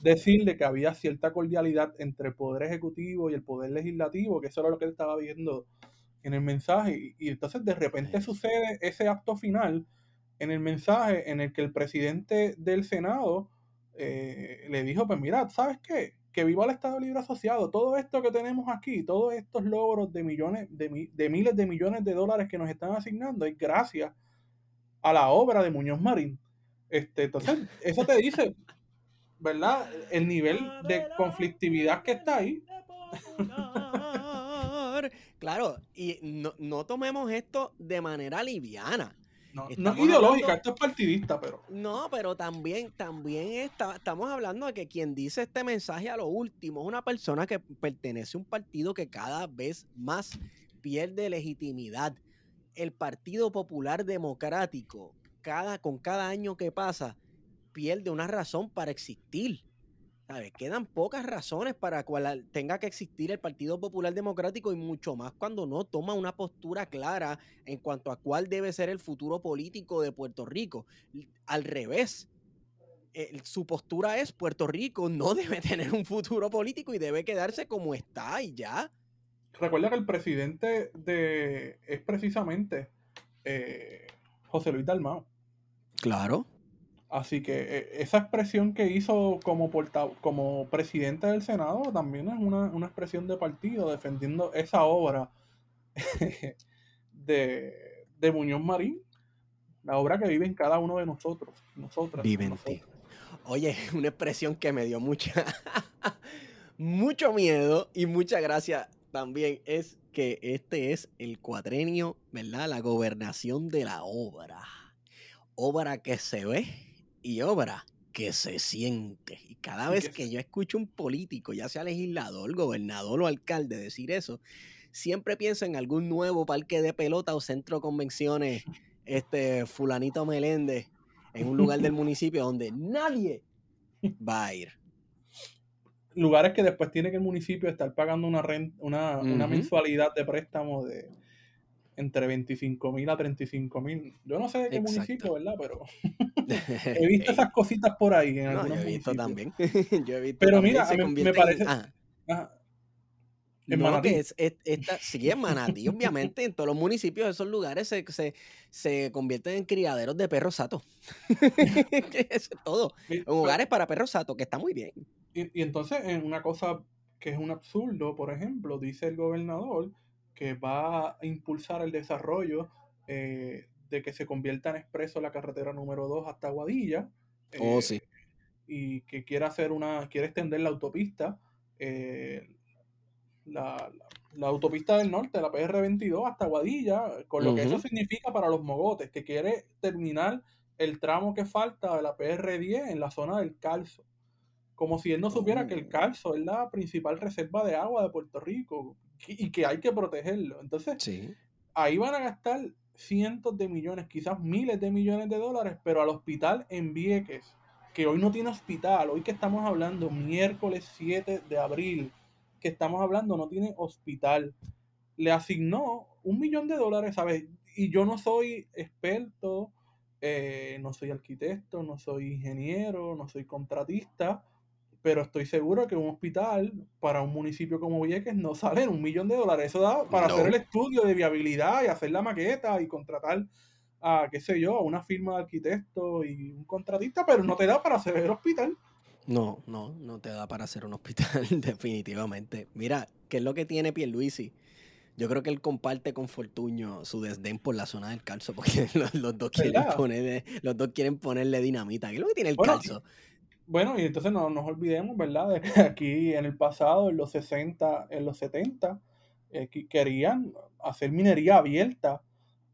decirle 0.00 0.56
que 0.56 0.64
había 0.64 0.94
cierta 0.94 1.34
cordialidad 1.34 1.94
entre 1.98 2.28
el 2.28 2.34
poder 2.34 2.62
ejecutivo 2.62 3.30
y 3.30 3.34
el 3.34 3.42
poder 3.42 3.72
legislativo, 3.72 4.40
que 4.40 4.48
eso 4.48 4.62
era 4.62 4.70
lo 4.70 4.78
que 4.78 4.86
él 4.86 4.92
estaba 4.92 5.16
viendo 5.16 5.66
en 6.22 6.32
el 6.32 6.40
mensaje. 6.40 7.14
Y, 7.18 7.28
entonces 7.28 7.62
de 7.62 7.74
repente 7.74 8.22
sucede 8.22 8.78
ese 8.80 9.06
acto 9.06 9.36
final 9.36 9.86
en 10.38 10.50
el 10.50 10.60
mensaje 10.60 11.30
en 11.30 11.42
el 11.42 11.52
que 11.52 11.60
el 11.60 11.72
presidente 11.72 12.54
del 12.56 12.84
Senado 12.84 13.50
eh, 13.94 14.66
le 14.70 14.82
dijo, 14.82 15.06
pues 15.06 15.20
mira, 15.20 15.48
¿sabes 15.50 15.78
qué? 15.82 16.14
Que 16.38 16.44
viva 16.44 16.64
el 16.64 16.70
Estado 16.70 17.00
Libre 17.00 17.18
Asociado. 17.18 17.68
Todo 17.68 17.96
esto 17.96 18.22
que 18.22 18.30
tenemos 18.30 18.68
aquí, 18.68 19.02
todos 19.02 19.34
estos 19.34 19.64
logros 19.64 20.12
de 20.12 20.22
millones, 20.22 20.68
de, 20.70 21.28
miles 21.28 21.56
de 21.56 21.66
millones 21.66 22.04
de 22.04 22.14
dólares 22.14 22.46
que 22.48 22.56
nos 22.56 22.70
están 22.70 22.92
asignando 22.92 23.44
es 23.44 23.58
gracias 23.58 24.12
a 25.02 25.12
la 25.12 25.30
obra 25.30 25.64
de 25.64 25.72
Muñoz 25.72 26.00
Marín. 26.00 26.38
Este, 26.90 27.24
entonces, 27.24 27.68
eso 27.82 28.04
te 28.04 28.14
dice, 28.18 28.54
¿verdad? 29.40 29.90
El 30.12 30.28
nivel 30.28 30.60
de 30.86 31.08
conflictividad 31.16 32.04
que 32.04 32.12
está 32.12 32.36
ahí. 32.36 32.62
Claro, 35.40 35.76
y 35.92 36.20
no, 36.22 36.86
tomemos 36.86 37.32
esto 37.32 37.74
de 37.80 38.00
manera 38.00 38.44
liviana. 38.44 39.16
No, 39.76 39.94
no 39.94 40.04
ideológica, 40.04 40.54
esto 40.54 40.70
es 40.70 40.76
partidista, 40.76 41.40
pero. 41.40 41.62
No, 41.68 42.08
pero 42.10 42.36
también, 42.36 42.92
también 42.96 43.52
está, 43.64 43.96
estamos 43.96 44.30
hablando 44.30 44.66
de 44.66 44.74
que 44.74 44.86
quien 44.86 45.14
dice 45.14 45.42
este 45.42 45.64
mensaje 45.64 46.08
a 46.08 46.16
lo 46.16 46.26
último 46.26 46.82
es 46.82 46.86
una 46.86 47.02
persona 47.02 47.46
que 47.46 47.58
pertenece 47.58 48.36
a 48.36 48.40
un 48.40 48.44
partido 48.44 48.94
que 48.94 49.08
cada 49.08 49.46
vez 49.46 49.86
más 49.96 50.38
pierde 50.80 51.30
legitimidad. 51.30 52.14
El 52.74 52.92
Partido 52.92 53.50
Popular 53.50 54.04
Democrático, 54.04 55.12
cada, 55.40 55.78
con 55.78 55.98
cada 55.98 56.28
año 56.28 56.56
que 56.56 56.70
pasa, 56.70 57.16
pierde 57.72 58.10
una 58.10 58.26
razón 58.26 58.70
para 58.70 58.90
existir. 58.90 59.64
¿Sabes? 60.28 60.52
Quedan 60.52 60.84
pocas 60.84 61.24
razones 61.24 61.74
para 61.74 62.04
cual 62.04 62.46
tenga 62.52 62.78
que 62.78 62.86
existir 62.86 63.30
el 63.30 63.40
Partido 63.40 63.80
Popular 63.80 64.12
Democrático 64.12 64.70
y 64.72 64.76
mucho 64.76 65.16
más 65.16 65.32
cuando 65.32 65.66
no 65.66 65.84
toma 65.84 66.12
una 66.12 66.36
postura 66.36 66.84
clara 66.84 67.38
en 67.64 67.78
cuanto 67.78 68.12
a 68.12 68.16
cuál 68.16 68.46
debe 68.46 68.70
ser 68.74 68.90
el 68.90 68.98
futuro 68.98 69.40
político 69.40 70.02
de 70.02 70.12
Puerto 70.12 70.44
Rico. 70.44 70.84
Al 71.46 71.64
revés, 71.64 72.28
su 73.42 73.66
postura 73.66 74.18
es 74.18 74.32
Puerto 74.32 74.66
Rico 74.66 75.08
no 75.08 75.34
debe 75.34 75.62
tener 75.62 75.92
un 75.92 76.04
futuro 76.04 76.50
político 76.50 76.94
y 76.94 76.98
debe 76.98 77.24
quedarse 77.24 77.66
como 77.66 77.94
está 77.94 78.42
y 78.42 78.54
ya. 78.54 78.90
Recuerda 79.58 79.88
que 79.88 79.96
el 79.96 80.06
presidente 80.06 80.90
de 80.94 81.78
es 81.86 82.02
precisamente 82.02 82.90
eh, 83.44 84.06
José 84.46 84.72
Luis 84.72 84.84
Dalmao. 84.84 85.26
Claro. 85.96 86.46
Así 87.10 87.42
que 87.42 87.56
eh, 87.58 87.88
esa 87.94 88.18
expresión 88.18 88.74
que 88.74 88.86
hizo 88.86 89.40
como, 89.42 89.70
como 90.20 90.66
presidente 90.68 91.26
del 91.26 91.42
Senado 91.42 91.90
también 91.92 92.28
es 92.28 92.38
una, 92.38 92.86
expresión 92.86 93.26
de 93.26 93.38
partido 93.38 93.90
defendiendo 93.90 94.52
esa 94.52 94.84
obra 94.84 95.30
de, 97.12 98.06
de, 98.18 98.32
Muñoz 98.32 98.62
Marín, 98.62 99.00
la 99.84 99.96
obra 99.96 100.18
que 100.18 100.28
vive 100.28 100.44
en 100.44 100.54
cada 100.54 100.78
uno 100.78 100.98
de 100.98 101.06
nosotros. 101.06 101.54
Nosotras, 101.76 102.22
vive 102.22 102.44
en 102.44 102.56
ti. 102.58 102.82
Oye, 103.44 103.74
una 103.94 104.08
expresión 104.08 104.54
que 104.54 104.72
me 104.74 104.84
dio 104.84 105.00
mucha, 105.00 105.32
mucho 106.76 107.32
miedo 107.32 107.88
y 107.94 108.04
mucha 108.04 108.38
gracia 108.40 108.90
también 109.12 109.62
es 109.64 109.96
que 110.12 110.38
este 110.42 110.92
es 110.92 111.08
el 111.18 111.38
cuadrenio, 111.38 112.18
¿verdad? 112.32 112.68
La 112.68 112.80
gobernación 112.80 113.70
de 113.70 113.86
la 113.86 114.02
obra. 114.02 114.60
Obra 115.54 115.98
que 115.98 116.18
se 116.18 116.44
ve 116.44 116.87
y 117.22 117.42
obra 117.42 117.86
que 118.12 118.32
se 118.32 118.58
siente. 118.58 119.38
Y 119.48 119.54
cada 119.56 119.90
vez 119.90 120.08
que 120.08 120.28
yo 120.30 120.38
escucho 120.40 120.78
un 120.78 120.86
político, 120.86 121.52
ya 121.52 121.68
sea 121.68 121.84
legislador, 121.84 122.54
gobernador 122.54 123.22
o 123.22 123.26
alcalde, 123.26 123.76
decir 123.76 124.10
eso, 124.10 124.40
siempre 124.90 125.36
pienso 125.36 125.64
en 125.64 125.76
algún 125.76 126.08
nuevo 126.08 126.46
parque 126.46 126.82
de 126.82 126.92
pelota 126.92 127.34
o 127.34 127.40
centro 127.40 127.76
de 127.76 127.82
convenciones, 127.82 128.64
este 129.04 129.66
fulanito 129.66 130.26
Meléndez, 130.26 130.90
en 131.34 131.48
un 131.48 131.56
lugar 131.56 131.80
del 131.80 131.92
municipio 132.02 132.44
donde 132.44 132.72
nadie 132.72 133.42
va 134.26 134.46
a 134.46 134.54
ir. 134.54 134.72
lugares 136.14 136.52
que 136.52 136.62
después 136.62 136.90
tiene 136.90 137.10
que 137.10 137.16
el 137.16 137.22
municipio 137.22 137.68
estar 137.68 137.94
pagando 137.94 138.26
una, 138.26 138.42
una, 138.78 139.18
una 139.18 139.46
mensualidad 139.46 140.12
de 140.14 140.24
préstamo 140.24 140.84
de 140.84 141.08
entre 141.98 142.28
25 142.28 142.92
mil 142.92 143.10
a 143.10 143.16
35 143.16 143.80
mil. 143.80 144.14
Yo 144.24 144.38
no 144.38 144.48
sé 144.48 144.58
de 144.58 144.70
qué 144.70 144.80
municipio, 144.80 145.34
¿verdad? 145.34 145.54
Pero 145.58 145.82
he 147.02 147.06
visto 147.06 147.32
esas 147.32 147.50
cositas 147.50 147.96
por 147.98 148.14
ahí 148.14 148.38
en 148.38 148.46
algunos 148.46 148.78
yo 148.78 148.84
he 148.84 148.86
visto 148.86 149.14
también. 149.14 149.52
yo 150.06 150.16
he 150.16 150.20
visto 150.20 150.38
Pero 150.38 150.62
mira, 150.62 150.88
me, 150.94 151.34
parece... 151.34 151.64
En 153.66 153.80
no, 153.80 154.00
que 154.00 154.18
es, 154.18 154.34
esta, 154.38 154.96
sí, 154.98 155.28
en 155.28 155.40
Manatí, 155.40 155.88
obviamente, 155.88 156.42
en 156.42 156.54
todos 156.54 156.68
los 156.68 156.76
municipios, 156.76 157.28
esos 157.28 157.48
lugares 157.48 157.86
se, 157.86 158.02
se, 158.08 158.32
se 158.70 159.12
convierten 159.12 159.56
en 159.56 159.64
criaderos 159.64 160.16
de 160.16 160.26
perros 160.26 160.54
satos. 160.54 160.88
es 162.30 162.48
todo. 162.64 162.94
En 163.10 163.24
lugares 163.26 163.66
para 163.66 163.86
perros 163.86 164.12
satos, 164.12 164.36
que 164.36 164.44
está 164.44 164.58
muy 164.58 164.72
bien. 164.72 164.92
Y, 165.34 165.60
y 165.60 165.62
entonces, 165.62 165.98
en 166.04 166.24
una 166.24 166.40
cosa 166.40 166.80
que 167.20 167.28
es 167.28 167.38
un 167.38 167.50
absurdo, 167.50 168.16
por 168.16 168.32
ejemplo, 168.32 168.78
dice 168.78 169.08
el 169.08 169.16
gobernador 169.16 169.90
que 170.38 170.54
va 170.54 171.16
a 171.20 171.26
impulsar 171.26 171.82
el 171.82 171.90
desarrollo 171.90 172.70
eh, 173.08 173.66
de 173.90 174.02
que 174.02 174.12
se 174.12 174.24
convierta 174.24 174.70
en 174.70 174.76
expreso 174.76 175.20
la 175.20 175.32
carretera 175.32 175.72
número 175.72 176.06
2 176.06 176.28
hasta 176.28 176.48
Guadilla. 176.48 177.10
oh, 177.58 177.82
sí. 177.82 177.96
Eh, 177.96 178.02
y 178.68 179.00
que 179.00 179.24
quiere 179.24 179.46
hacer 179.46 179.72
una, 179.72 180.08
quiere 180.08 180.28
extender 180.28 180.60
la 180.60 180.68
autopista. 180.68 181.40
Eh, 181.80 182.54
la, 183.46 183.90
autopista 184.42 184.98
del 184.98 185.10
norte, 185.10 185.40
la 185.40 185.50
PR22 185.50 186.30
hasta 186.30 186.46
Guadilla, 186.46 187.24
con 187.26 187.42
lo 187.42 187.56
que 187.56 187.64
eso 187.64 187.80
significa 187.80 188.32
para 188.32 188.48
los 188.48 188.62
mogotes, 188.62 189.10
que 189.10 189.24
quiere 189.24 189.66
terminar 189.80 190.44
el 190.76 191.00
tramo 191.00 191.34
que 191.34 191.46
falta 191.46 191.96
de 191.96 192.02
la 192.02 192.16
PR10 192.16 192.92
en 192.92 193.00
la 193.00 193.10
zona 193.10 193.40
del 193.40 193.58
Calzo. 193.58 194.04
Como 194.76 195.00
si 195.00 195.12
él 195.12 195.20
no 195.20 195.30
supiera 195.30 195.66
que 195.66 195.74
el 195.74 195.86
oh. 195.86 195.88
Calzo 195.88 196.36
es 196.36 196.44
la 196.44 196.70
principal 196.70 197.18
reserva 197.18 197.64
de 197.64 197.74
agua 197.74 198.04
de 198.04 198.10
Puerto 198.10 198.38
Rico 198.38 198.96
y 199.26 199.50
que 199.50 199.66
hay 199.66 199.80
que 199.80 199.92
protegerlo. 199.92 200.60
Entonces, 200.60 200.96
ahí 201.74 201.98
van 201.98 202.14
a 202.14 202.20
gastar 202.20 202.70
cientos 202.94 203.56
de 203.56 203.68
millones, 203.68 204.06
quizás 204.08 204.40
miles 204.40 204.80
de 204.80 204.90
millones 204.90 205.28
de 205.28 205.38
dólares, 205.38 205.76
pero 205.84 206.02
al 206.02 206.08
hospital 206.08 206.66
en 206.68 206.92
Vieques, 206.92 207.54
que 207.94 208.06
hoy 208.06 208.18
no 208.18 208.30
tiene 208.30 208.50
hospital, 208.50 209.10
hoy 209.10 209.22
que 209.22 209.30
estamos 209.30 209.64
hablando, 209.64 210.10
miércoles 210.10 210.88
7 210.96 211.42
de 211.48 211.58
abril, 211.58 212.12
que 212.60 212.68
estamos 212.68 213.00
hablando 213.00 213.36
no 213.36 213.48
tiene 213.48 213.74
hospital. 213.76 214.54
Le 215.16 215.32
asignó 215.32 216.06
un 216.24 216.38
millón 216.38 216.68
de 216.68 216.76
dólares, 216.76 217.14
¿sabes? 217.14 217.44
Y 217.76 217.90
yo 217.90 218.04
no 218.04 218.18
soy 218.18 218.66
experto, 218.74 219.72
eh, 220.20 220.78
no 220.80 220.92
soy 220.92 221.10
arquitecto, 221.10 221.82
no 221.82 221.98
soy 221.98 222.32
ingeniero, 222.32 223.14
no 223.14 223.28
soy 223.28 223.44
contratista, 223.44 224.42
pero 225.08 225.22
estoy 225.22 225.46
seguro 225.46 225.86
que 225.86 225.96
un 225.96 226.10
hospital 226.10 226.70
para 227.00 227.22
un 227.22 227.32
municipio 227.32 227.80
como 227.80 227.98
Vieques 228.02 228.34
no 228.34 228.54
sale 228.54 228.82
en 228.82 228.90
un 228.90 229.00
millón 229.00 229.26
de 229.26 229.36
dólares. 229.36 229.68
Eso 229.68 229.80
da 229.80 230.04
para 230.04 230.26
hacer 230.26 230.48
el 230.48 230.54
estudio 230.54 231.00
de 231.00 231.14
viabilidad 231.14 231.82
y 231.82 231.86
hacer 231.86 232.10
la 232.10 232.20
maqueta 232.20 232.78
y 232.82 232.86
contratar 232.86 233.46
a, 234.02 234.28
qué 234.30 234.38
sé 234.38 234.60
yo, 234.60 234.76
a 234.76 234.82
una 234.82 235.02
firma 235.02 235.36
de 235.36 235.44
arquitectos 235.44 236.26
y 236.26 236.50
un 236.50 236.64
contratista, 236.64 237.24
pero 237.24 237.42
no 237.42 237.56
te 237.56 237.64
da 237.64 237.82
para 237.82 237.96
hacer 237.96 238.18
el 238.18 238.28
hospital. 238.28 238.76
No, 239.26 239.60
no, 239.66 239.94
no 239.94 240.18
te 240.18 240.28
da 240.28 240.46
para 240.46 240.64
hacer 240.64 240.84
un 240.84 240.92
hospital, 240.92 241.46
definitivamente. 241.52 242.68
Mira, 242.74 243.08
¿qué 243.30 243.38
es 243.38 243.42
lo 243.42 243.54
que 243.54 243.64
tiene 243.64 243.94
Pierluisi? 243.94 244.52
Yo 245.16 245.30
creo 245.30 245.42
que 245.42 245.48
él 245.48 245.62
comparte 245.62 246.12
con 246.12 246.28
Fortuño 246.28 247.06
su 247.06 247.22
desdén 247.22 247.58
por 247.58 247.74
la 247.74 247.86
zona 247.86 248.10
del 248.10 248.22
calzo, 248.22 248.52
porque 248.52 248.90
los, 249.14 249.38
dos, 249.38 249.52
quieren 249.52 249.84
ponerle, 249.96 250.44
los 250.60 250.76
dos 250.76 250.90
quieren 250.94 251.16
ponerle 251.16 251.62
dinamita. 251.62 252.10
¿Qué 252.10 252.16
es 252.16 252.20
lo 252.20 252.28
que 252.28 252.34
tiene 252.34 252.50
el 252.50 252.58
calzo? 252.58 253.02
Bueno, 253.68 253.98
y 253.98 254.06
entonces 254.06 254.32
no 254.32 254.48
nos 254.48 254.64
olvidemos, 254.64 255.14
¿verdad?, 255.14 255.50
de 255.50 255.60
que 255.60 255.80
aquí 255.80 256.34
en 256.34 256.46
el 256.46 256.56
pasado, 256.56 257.10
en 257.10 257.18
los 257.18 257.30
60, 257.32 258.06
en 258.08 258.24
los 258.24 258.38
70, 258.38 258.98
eh, 259.50 259.68
querían 259.90 260.54
hacer 260.82 261.12
minería 261.12 261.58
abierta 261.58 262.22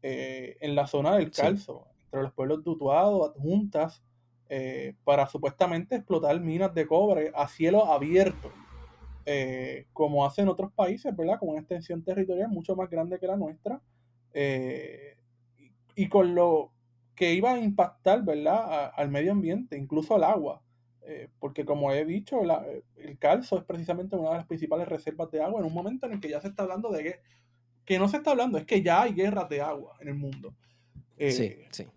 eh, 0.01 0.55
en 0.61 0.73
la 0.73 0.87
zona 0.87 1.17
del 1.17 1.31
calzo, 1.31 1.85
entre 2.05 2.21
los 2.21 2.31
pueblos 2.31 2.63
de 2.63 2.69
Utuado, 2.69 3.25
adjuntas, 3.25 4.05
eh, 4.47 4.95
para 5.03 5.27
supuestamente 5.27 5.97
explotar 5.97 6.39
minas 6.39 6.73
de 6.73 6.87
cobre 6.87 7.29
a 7.35 7.49
cielo 7.49 7.91
abierto, 7.91 8.51
como 9.91 10.25
hacen 10.25 10.47
otros 10.47 10.71
países, 10.71 11.13
¿verdad? 11.13 11.39
Con 11.39 11.49
una 11.49 11.59
extensión 11.59 12.03
territorial 12.03 12.47
mucho 12.49 12.75
más 12.75 12.89
grande 12.89 13.19
que 13.19 13.27
la 13.27 13.35
nuestra, 13.35 13.81
y, 15.95 16.07
con 16.07 16.35
lo 16.35 16.71
que 17.15 17.33
iba 17.33 17.53
a 17.53 17.57
impactar, 17.57 18.23
¿verdad? 18.23 18.91
al 18.95 19.09
medio 19.09 19.31
ambiente, 19.31 19.77
incluso 19.77 20.15
al 20.15 20.23
agua, 20.23 20.61
porque 21.39 21.65
como 21.65 21.91
he 21.91 22.05
dicho, 22.05 22.41
el 22.97 23.17
calzo 23.19 23.57
es 23.57 23.63
precisamente 23.63 24.15
una 24.15 24.31
de 24.31 24.37
las 24.37 24.47
principales 24.47 24.87
reservas 24.87 25.29
de 25.31 25.41
agua 25.41 25.59
en 25.59 25.67
un 25.67 25.73
momento 25.73 26.05
en 26.07 26.13
el 26.13 26.19
que 26.19 26.29
ya 26.29 26.41
se 26.41 26.47
está 26.47 26.63
hablando 26.63 26.89
de 26.89 27.03
que, 27.03 27.19
que 27.85 27.99
no 27.99 28.07
se 28.07 28.17
está 28.17 28.31
hablando, 28.31 28.57
es 28.57 28.65
que 28.65 28.81
ya 28.81 29.03
hay 29.03 29.13
guerras 29.13 29.47
de 29.49 29.61
agua 29.61 29.95
en 29.99 30.07
el 30.07 30.15
mundo. 30.15 30.55
sí, 31.17 31.57
sí 31.71 31.87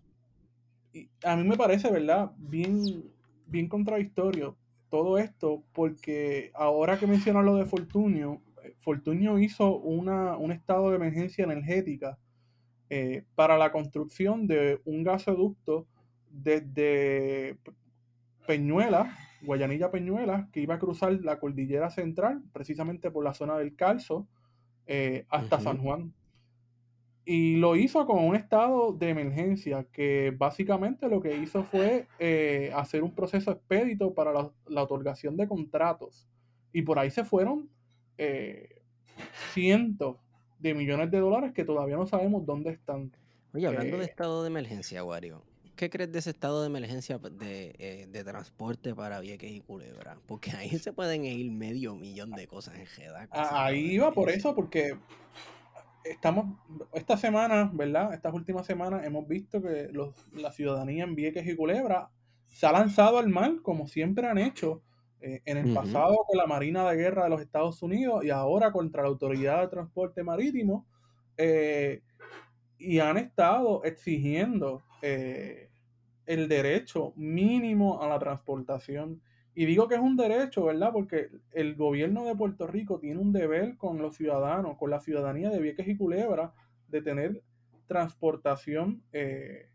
a 1.25 1.37
mí 1.37 1.44
me 1.44 1.57
parece, 1.57 1.90
¿verdad? 1.90 2.33
Bien, 2.37 3.05
bien 3.47 3.68
contradictorio 3.68 4.57
todo 4.90 5.18
esto, 5.18 5.62
porque 5.73 6.51
ahora 6.55 6.99
que 6.99 7.07
mencionas 7.07 7.44
lo 7.44 7.57
de 7.57 7.66
Fortunio, 7.66 8.40
eh, 8.64 8.75
Fortunio 8.81 9.38
hizo 9.38 9.77
una, 9.79 10.37
un 10.37 10.51
estado 10.51 10.90
de 10.90 10.97
emergencia 10.97 11.44
energética 11.44 12.18
eh, 12.88 13.25
para 13.35 13.59
la 13.59 13.71
construcción 13.71 14.47
de 14.47 14.81
un 14.87 15.05
gasoducto 15.05 15.87
desde 16.31 17.59
Peñuela, 18.49 19.15
Guayanilla 19.43 19.91
Peñuela, 19.91 20.49
que 20.51 20.61
iba 20.61 20.77
a 20.77 20.79
cruzar 20.79 21.13
la 21.23 21.39
cordillera 21.39 21.91
central, 21.91 22.43
precisamente 22.55 23.11
por 23.11 23.23
la 23.23 23.35
zona 23.35 23.59
del 23.59 23.77
Calzo, 23.77 24.27
eh, 24.87 25.27
hasta 25.29 25.61
San 25.61 25.77
Juan. 25.77 26.15
Y 27.27 27.57
lo 27.57 27.77
hizo 27.77 28.07
con 28.07 28.25
un 28.25 28.35
estado 28.35 28.95
de 28.95 29.11
emergencia, 29.11 29.87
que 29.93 30.35
básicamente 30.35 31.11
lo 31.11 31.21
que 31.21 31.37
hizo 31.37 31.63
fue 31.63 32.07
eh, 32.19 32.73
hacer 32.75 33.03
un 33.03 33.15
proceso 33.15 33.51
expedito 33.51 34.15
para 34.15 34.33
la, 34.33 34.83
otorgación 34.83 35.37
de 35.37 35.47
contratos. 35.47 36.27
Y 36.73 36.81
por 36.81 36.99
ahí 36.99 37.11
se 37.11 37.27
fueron 37.27 37.69
eh, 38.17 38.81
cientos 39.53 40.17
de 40.59 40.73
millones 40.73 41.11
de 41.11 41.19
dólares 41.19 41.53
que 41.53 41.67
todavía 41.67 41.97
no 41.97 42.07
sabemos 42.07 42.47
dónde 42.47 42.71
están. 42.71 43.13
Oye, 43.53 43.67
hablando 43.67 43.99
de 43.99 44.07
estado 44.07 44.43
de 44.43 44.49
emergencia, 44.49 45.05
Wario, 45.05 45.43
¿qué 45.79 45.88
crees 45.88 46.11
de 46.11 46.19
ese 46.19 46.31
estado 46.31 46.61
de 46.61 46.67
emergencia 46.67 47.19
de, 47.19 48.09
de, 48.11 48.25
transporte 48.25 48.95
para 48.95 49.21
Vieques 49.21 49.51
y 49.51 49.61
Culebra? 49.61 50.19
Porque 50.27 50.51
ahí 50.51 50.77
se 50.79 50.93
pueden 50.93 51.25
ir 51.25 51.51
medio 51.53 51.95
millón 51.95 52.33
de 52.33 52.49
cosas 52.49 52.75
en 52.75 52.87
GEDA. 52.87 53.29
Ahí 53.31 53.93
iba 53.93 54.11
por 54.11 54.29
eso, 54.29 54.57
porque 54.57 54.99
estamos, 56.05 56.59
esta 56.93 57.17
semana, 57.17 57.71
¿verdad? 57.73 58.12
Estas 58.12 58.35
últimas 58.35 58.67
semanas 58.67 59.07
hemos 59.07 59.27
visto 59.29 59.62
que 59.62 59.88
los, 59.93 60.14
la 60.33 60.51
ciudadanía 60.51 61.05
en 61.05 61.14
Vieques 61.14 61.47
y 61.47 61.55
Culebra 61.55 62.11
se 62.49 62.67
ha 62.67 62.73
lanzado 62.73 63.19
al 63.19 63.29
mar, 63.29 63.62
como 63.62 63.87
siempre 63.87 64.27
han 64.27 64.38
hecho 64.38 64.83
eh, 65.21 65.43
en 65.45 65.59
el 65.59 65.73
pasado 65.73 66.25
con 66.27 66.37
la 66.38 66.47
Marina 66.47 66.91
de 66.91 66.97
Guerra 66.97 67.25
de 67.25 67.31
los 67.31 67.41
Estados 67.41 67.83
Unidos 67.83 68.25
y 68.25 68.31
ahora 68.31 68.73
contra 68.73 69.03
la 69.03 69.09
Autoridad 69.09 69.61
de 69.61 69.69
Transporte 69.69 70.25
Marítimo, 70.25 70.87
eh, 71.37 72.03
y 72.79 72.99
han 72.99 73.17
estado 73.17 73.85
exigiendo 73.85 74.83
eh, 75.03 75.71
el 76.27 76.49
derecho 76.49 77.13
mínimo 77.17 78.03
a 78.03 78.09
la 78.09 78.19
transportación 78.19 79.21
y 79.59 79.67
digo 79.67 79.89
que 79.89 79.97
es 79.97 80.01
un 80.01 80.17
derecho, 80.17 80.67
¿verdad? 80.67 80.93
Porque 80.93 81.31
el 81.51 81.75
gobierno 81.75 82.25
de 82.25 82.37
Puerto 82.37 82.69
Rico 82.69 83.01
tiene 83.01 83.19
un 83.19 83.33
deber 83.33 83.77
con 83.77 83.99
los 83.99 84.17
ciudadanos, 84.17 84.77
con 84.77 84.89
la 84.89 85.01
ciudadanía 85.01 85.51
de 85.51 85.59
Vieques 85.59 85.89
y 85.89 85.97
Culebra, 85.97 86.53
de 86.87 87.03
tener 87.03 87.43
transportación 87.89 89.03
eh, 89.13 89.69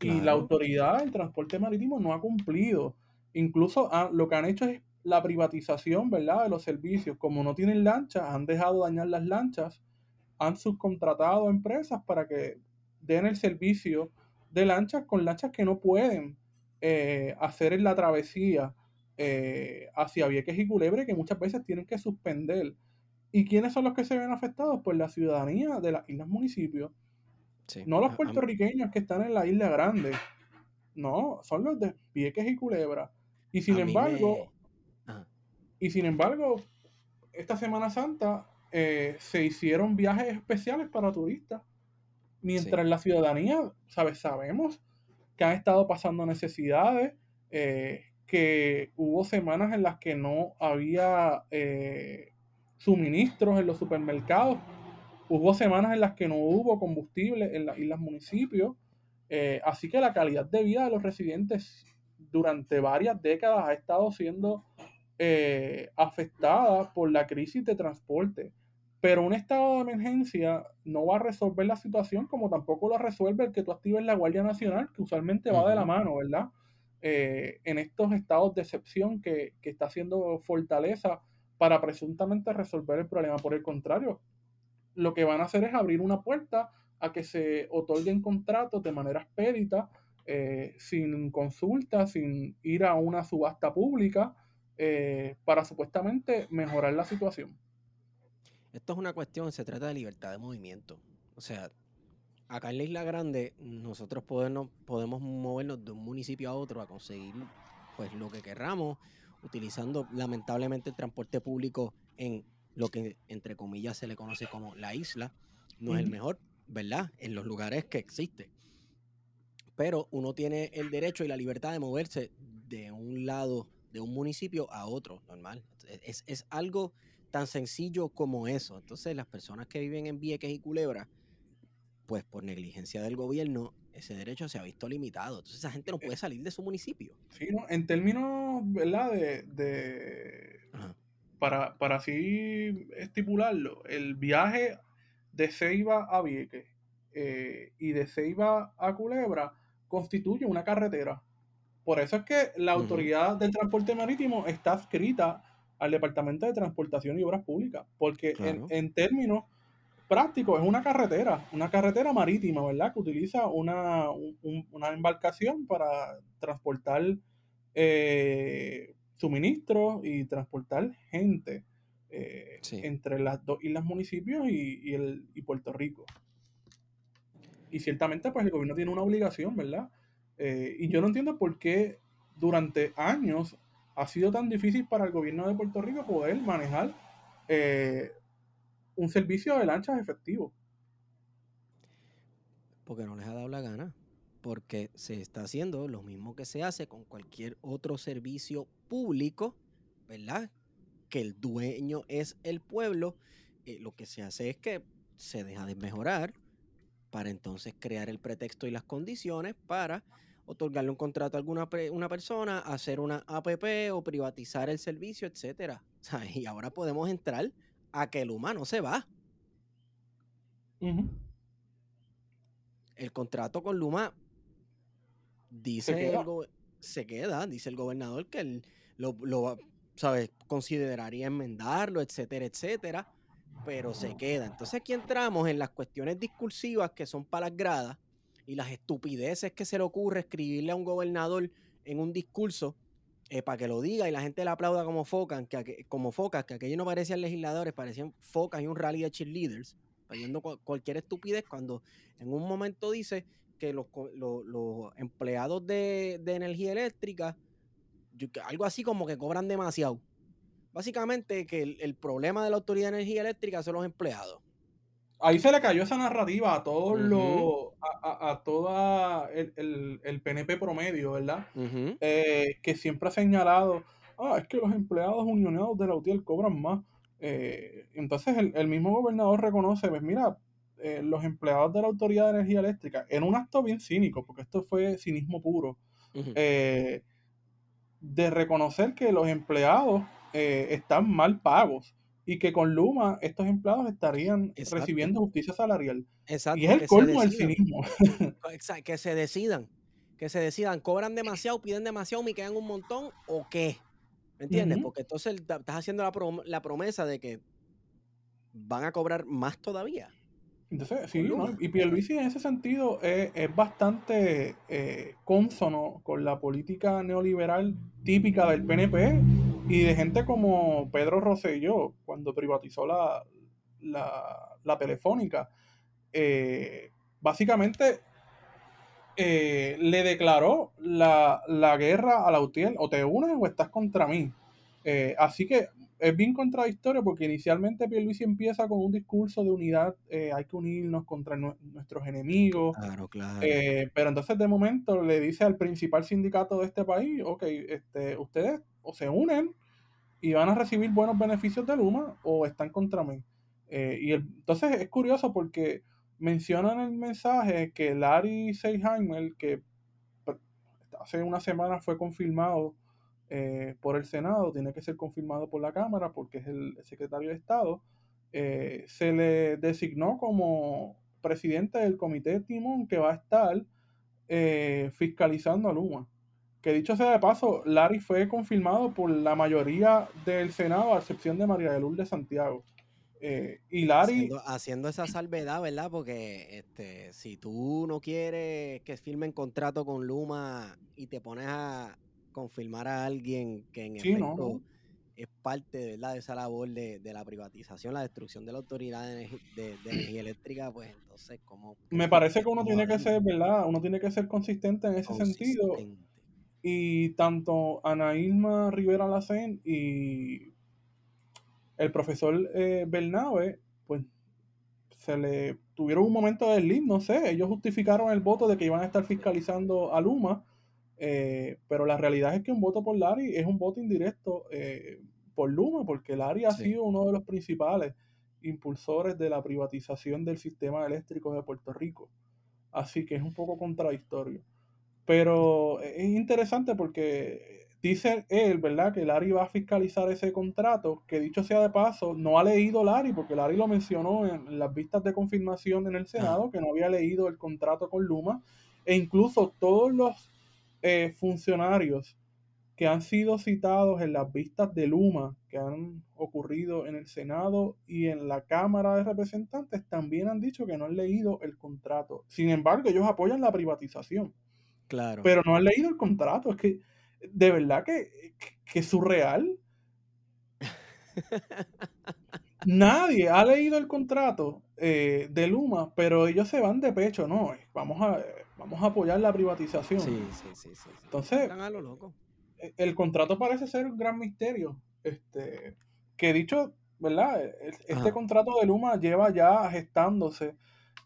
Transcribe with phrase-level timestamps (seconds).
[0.00, 2.96] y la autoridad del transporte marítimo no ha cumplido.
[3.34, 6.44] Incluso lo que han hecho es la privatización, ¿verdad?
[6.44, 7.18] De los servicios.
[7.18, 9.82] Como no tienen lanchas, han dejado dañar las lanchas,
[10.38, 12.62] han subcontratado empresas para que
[13.02, 14.10] den el servicio
[14.50, 16.36] de lanchas con lanchas que no pueden
[16.80, 18.74] eh, hacer la travesía
[19.16, 22.74] eh, hacia Vieques y Culebre que muchas veces tienen que suspender.
[23.32, 24.80] ¿Y quiénes son los que se ven afectados?
[24.82, 26.92] Pues la ciudadanía de las islas municipios.
[27.84, 30.12] No los puertorriqueños que están en la isla grande.
[30.94, 33.12] No, son los de Vieques y Culebra.
[33.52, 34.52] Y sin embargo,
[35.78, 36.62] y sin embargo,
[37.32, 41.62] esta Semana Santa eh, se hicieron viajes especiales para turistas.
[42.42, 44.18] Mientras la ciudadanía, ¿sabes?
[44.18, 44.80] Sabemos
[45.36, 47.14] que han estado pasando necesidades,
[47.50, 52.32] eh, que hubo semanas en las que no había eh,
[52.76, 54.58] suministros en los supermercados,
[55.28, 58.76] hubo semanas en las que no hubo combustible en las islas municipios,
[59.28, 61.84] eh, así que la calidad de vida de los residentes
[62.18, 64.64] durante varias décadas ha estado siendo
[65.18, 68.52] eh, afectada por la crisis de transporte.
[69.00, 73.44] Pero un estado de emergencia no va a resolver la situación como tampoco lo resuelve
[73.44, 76.48] el que tú actives la Guardia Nacional, que usualmente va de la mano, ¿verdad?
[77.00, 81.22] Eh, en estos estados de excepción que, que, está haciendo fortaleza
[81.56, 83.36] para presuntamente resolver el problema.
[83.36, 84.20] Por el contrario,
[84.94, 88.92] lo que van a hacer es abrir una puerta a que se otorguen contratos de
[88.92, 89.88] manera expedita,
[90.26, 94.34] eh, sin consulta, sin ir a una subasta pública,
[94.76, 97.56] eh, para supuestamente mejorar la situación.
[98.72, 100.98] Esto es una cuestión, se trata de libertad de movimiento.
[101.36, 101.70] O sea,
[102.48, 106.86] acá en la Isla Grande nosotros podemos, podemos movernos de un municipio a otro a
[106.86, 107.34] conseguir
[107.96, 108.98] pues lo que querramos,
[109.42, 114.94] utilizando lamentablemente el transporte público en lo que entre comillas se le conoce como la
[114.94, 115.32] isla.
[115.80, 117.10] No es el mejor, ¿verdad?
[117.18, 118.50] En los lugares que existe.
[119.76, 122.30] Pero uno tiene el derecho y la libertad de moverse
[122.68, 125.64] de un lado de un municipio a otro, normal.
[126.02, 126.92] Es, es algo
[127.30, 128.78] tan sencillo como eso.
[128.78, 131.08] Entonces, las personas que viven en Vieques y Culebra,
[132.06, 135.38] pues por negligencia del gobierno, ese derecho se ha visto limitado.
[135.38, 137.12] Entonces, esa gente no puede salir de su municipio.
[137.30, 137.66] Sí, ¿no?
[137.68, 139.12] en términos, ¿verdad?
[139.12, 140.60] De, de
[141.38, 144.78] para, para así estipularlo, el viaje
[145.32, 146.66] de Ceiba a Vieques
[147.12, 149.54] eh, y de Ceiba a Culebra
[149.86, 151.22] constituye una carretera.
[151.84, 155.42] Por eso es que la Autoridad del Transporte Marítimo está adscrita
[155.78, 158.34] al Departamento de Transportación y Obras Públicas, porque
[158.70, 159.44] en, términos
[160.08, 162.92] prácticos es una carretera, una carretera marítima, ¿verdad?
[162.92, 164.10] Que utiliza una,
[164.72, 167.16] una embarcación para transportar
[167.74, 171.64] eh, suministros y transportar gente
[172.10, 176.04] eh, entre las dos islas municipios y, el, y Puerto Rico.
[177.70, 179.90] Y ciertamente pues el gobierno tiene una obligación, ¿verdad?
[180.38, 181.98] Eh, y yo no entiendo por qué
[182.36, 183.56] durante años
[183.98, 186.94] ha sido tan difícil para el gobierno de Puerto Rico poder manejar
[187.48, 188.12] eh,
[188.94, 190.52] un servicio de lanchas efectivo.
[192.84, 193.92] Porque no les ha dado la gana.
[194.40, 199.56] Porque se está haciendo lo mismo que se hace con cualquier otro servicio público,
[200.08, 200.48] ¿verdad?
[201.08, 203.16] Que el dueño es el pueblo.
[203.66, 204.80] Eh, lo que se hace es que
[205.16, 206.34] se deja de mejorar
[207.10, 210.04] para entonces crear el pretexto y las condiciones para
[210.48, 215.82] otorgarle un contrato a alguna una persona, hacer una APP o privatizar el servicio, etcétera.
[216.34, 217.52] y ahora podemos entrar
[217.92, 219.06] a que el humano se va.
[222.96, 224.14] El contrato con Luma
[225.50, 226.24] dice se queda.
[226.80, 229.58] se queda, dice el gobernador que él lo, lo
[229.96, 230.30] ¿sabes?
[230.46, 233.06] consideraría enmendarlo, etcétera, etcétera,
[233.66, 234.46] pero se queda.
[234.46, 237.98] Entonces aquí entramos en las cuestiones discursivas que son para las gradas
[238.48, 241.50] y las estupideces que se le ocurre escribirle a un gobernador
[241.84, 242.74] en un discurso
[243.28, 246.46] eh, para que lo diga y la gente le aplauda como focas, que, como focas,
[246.46, 249.76] que aquellos no parecían legisladores, parecían focas y un rally de cheerleaders,
[250.08, 251.82] pidiendo cualquier estupidez cuando
[252.18, 253.26] en un momento dice
[253.58, 253.86] que los,
[254.96, 257.36] empleados de, energía eléctrica,
[258.44, 260.00] algo así como que cobran demasiado.
[260.72, 264.40] Básicamente que el problema de la Autoridad de Energía Eléctrica son los empleados
[265.20, 270.56] ahí se le cayó esa narrativa a todos los, a, a, toda el, el, PNP
[270.56, 271.46] promedio, ¿verdad?
[272.00, 273.84] Eh, que siempre ha señalado,
[274.18, 276.80] ah, es que los empleados unionados de la UTIEL cobran más.
[277.20, 280.38] Eh, entonces el, mismo gobernador reconoce, pues mira,
[280.78, 284.42] eh, los empleados de la Autoridad de Energía Eléctrica, en un acto bien cínico, porque
[284.42, 285.76] esto fue cinismo puro,
[288.00, 290.02] de reconocer que los empleados
[290.32, 291.96] están mal pagos
[292.28, 296.04] y que con Luma estos empleados estarían recibiendo justicia salarial.
[296.26, 297.80] Exacto, y es el colmo del cinismo.
[298.84, 299.66] que se decidan,
[300.18, 303.78] que se decidan, cobran demasiado, piden demasiado, me quedan un montón o qué.
[304.38, 304.78] ¿Me entiendes?
[304.82, 306.02] Porque entonces estás haciendo
[306.44, 307.40] la, promesa de que
[308.52, 310.10] van a cobrar más todavía.
[310.70, 311.56] Entonces, sí, ¿no?
[311.58, 318.64] y Pierluisi en ese sentido es, bastante eh, consono con la política neoliberal típica del
[318.64, 319.20] PNP
[319.68, 323.24] y de gente como Pedro Rosselló, cuando privatizó la,
[323.80, 325.48] la, telefónica,
[326.12, 328.00] eh, básicamente
[329.16, 331.42] eh, le declaró la,
[331.78, 334.32] guerra a la UTIEL, o te unes o estás contra mí.
[334.84, 339.96] Eh, así que es bien contradictorio porque inicialmente Pierluisi empieza con un discurso de unidad,
[340.08, 342.76] eh, hay que unirnos contra nuestros enemigos.
[342.76, 343.40] Claro, claro.
[343.42, 348.16] Eh, pero entonces de momento le dice al principal sindicato de este país, ok, este,
[348.16, 349.54] ustedes o se unen
[350.20, 353.22] y van a recibir buenos beneficios de Luma o están contra mí.
[353.68, 355.82] Eh, y entonces es curioso porque
[356.18, 359.62] mencionan en el mensaje que Larry Seyheimer, que
[361.00, 362.74] hace una semana fue confirmado
[363.30, 367.28] eh, por el Senado, tiene que ser confirmado por la Cámara porque es el, secretario
[367.28, 367.82] de Estado,
[368.32, 373.62] eh, se le designó como presidente del comité Timón que va a estar
[374.28, 376.06] eh, fiscalizando a Luma.
[376.62, 381.38] Que dicho sea de paso, Larry fue confirmado por la mayoría del Senado, a excepción
[381.38, 382.64] de María de Lourdes Santiago.
[383.70, 384.30] y Larry.
[384.46, 385.90] Haciendo, esa salvedad, ¿verdad?
[385.90, 391.96] Porque este, si tú no quieres que firmen contrato con Luma y te pones a,
[392.38, 394.60] confirmar a alguien que en efecto
[395.16, 399.28] es parte de esa labor de, la privatización, la destrucción de la autoridad de,
[399.84, 401.76] energía eléctrica, pues entonces, ¿cómo?
[401.90, 403.66] Me parece que uno tiene que ser, ¿verdad?
[403.66, 405.76] Uno tiene que ser consistente en ese sentido.
[406.62, 410.52] Y tanto Ana Irma Rivera Lacen y
[411.76, 414.02] el profesor eh, Bernabe, pues
[414.98, 418.66] se le tuvieron un momento de lead, no sé, ellos justificaron el voto de que
[418.66, 420.44] iban a estar fiscalizando a Luma
[420.98, 425.00] eh, pero la realidad es que un voto por Larry es un voto indirecto eh,
[425.34, 427.94] por Luma, porque Larry ha sido uno de los principales
[428.42, 432.08] impulsores de la privatización del sistema eléctrico de Puerto Rico.
[432.72, 434.42] Así que es un poco contradictorio.
[435.06, 441.20] Pero es interesante porque dice él, ¿verdad?, que Larry va a fiscalizar ese contrato, que
[441.20, 445.02] dicho sea de paso, no ha leído Larry, porque Larry lo mencionó en las vistas
[445.04, 448.42] de confirmación en el Senado, que no había leído el contrato con Luma,
[448.84, 450.30] e incluso todos los
[450.82, 452.18] eh, funcionarios
[452.78, 457.76] que han sido citados en las vistas de Luma que han ocurrido en el Senado
[457.88, 462.24] y en la Cámara de Representantes también han dicho que no han leído el contrato.
[462.28, 464.32] Sin embargo, ellos apoyan la privatización.
[464.86, 465.24] Claro.
[465.24, 466.50] Pero no han leído el contrato.
[466.50, 466.80] Es que,
[467.28, 468.34] de verdad que,
[468.72, 469.58] que, es surreal.
[472.64, 477.50] Nadie ha leído el contrato eh, de Luma, pero ellos se van de pecho, no,
[477.72, 478.22] vamos a,
[478.58, 480.00] vamos a apoyar la privatización.
[480.00, 480.70] Sí, sí, sí.
[480.74, 480.90] sí.
[481.04, 481.50] Entonces,
[482.58, 484.76] e, el contrato parece ser un gran misterio.
[485.02, 485.76] Este,
[486.16, 487.42] que dicho, ¿verdad?
[487.42, 490.56] E, este contrato de Luma lleva ya gestándose.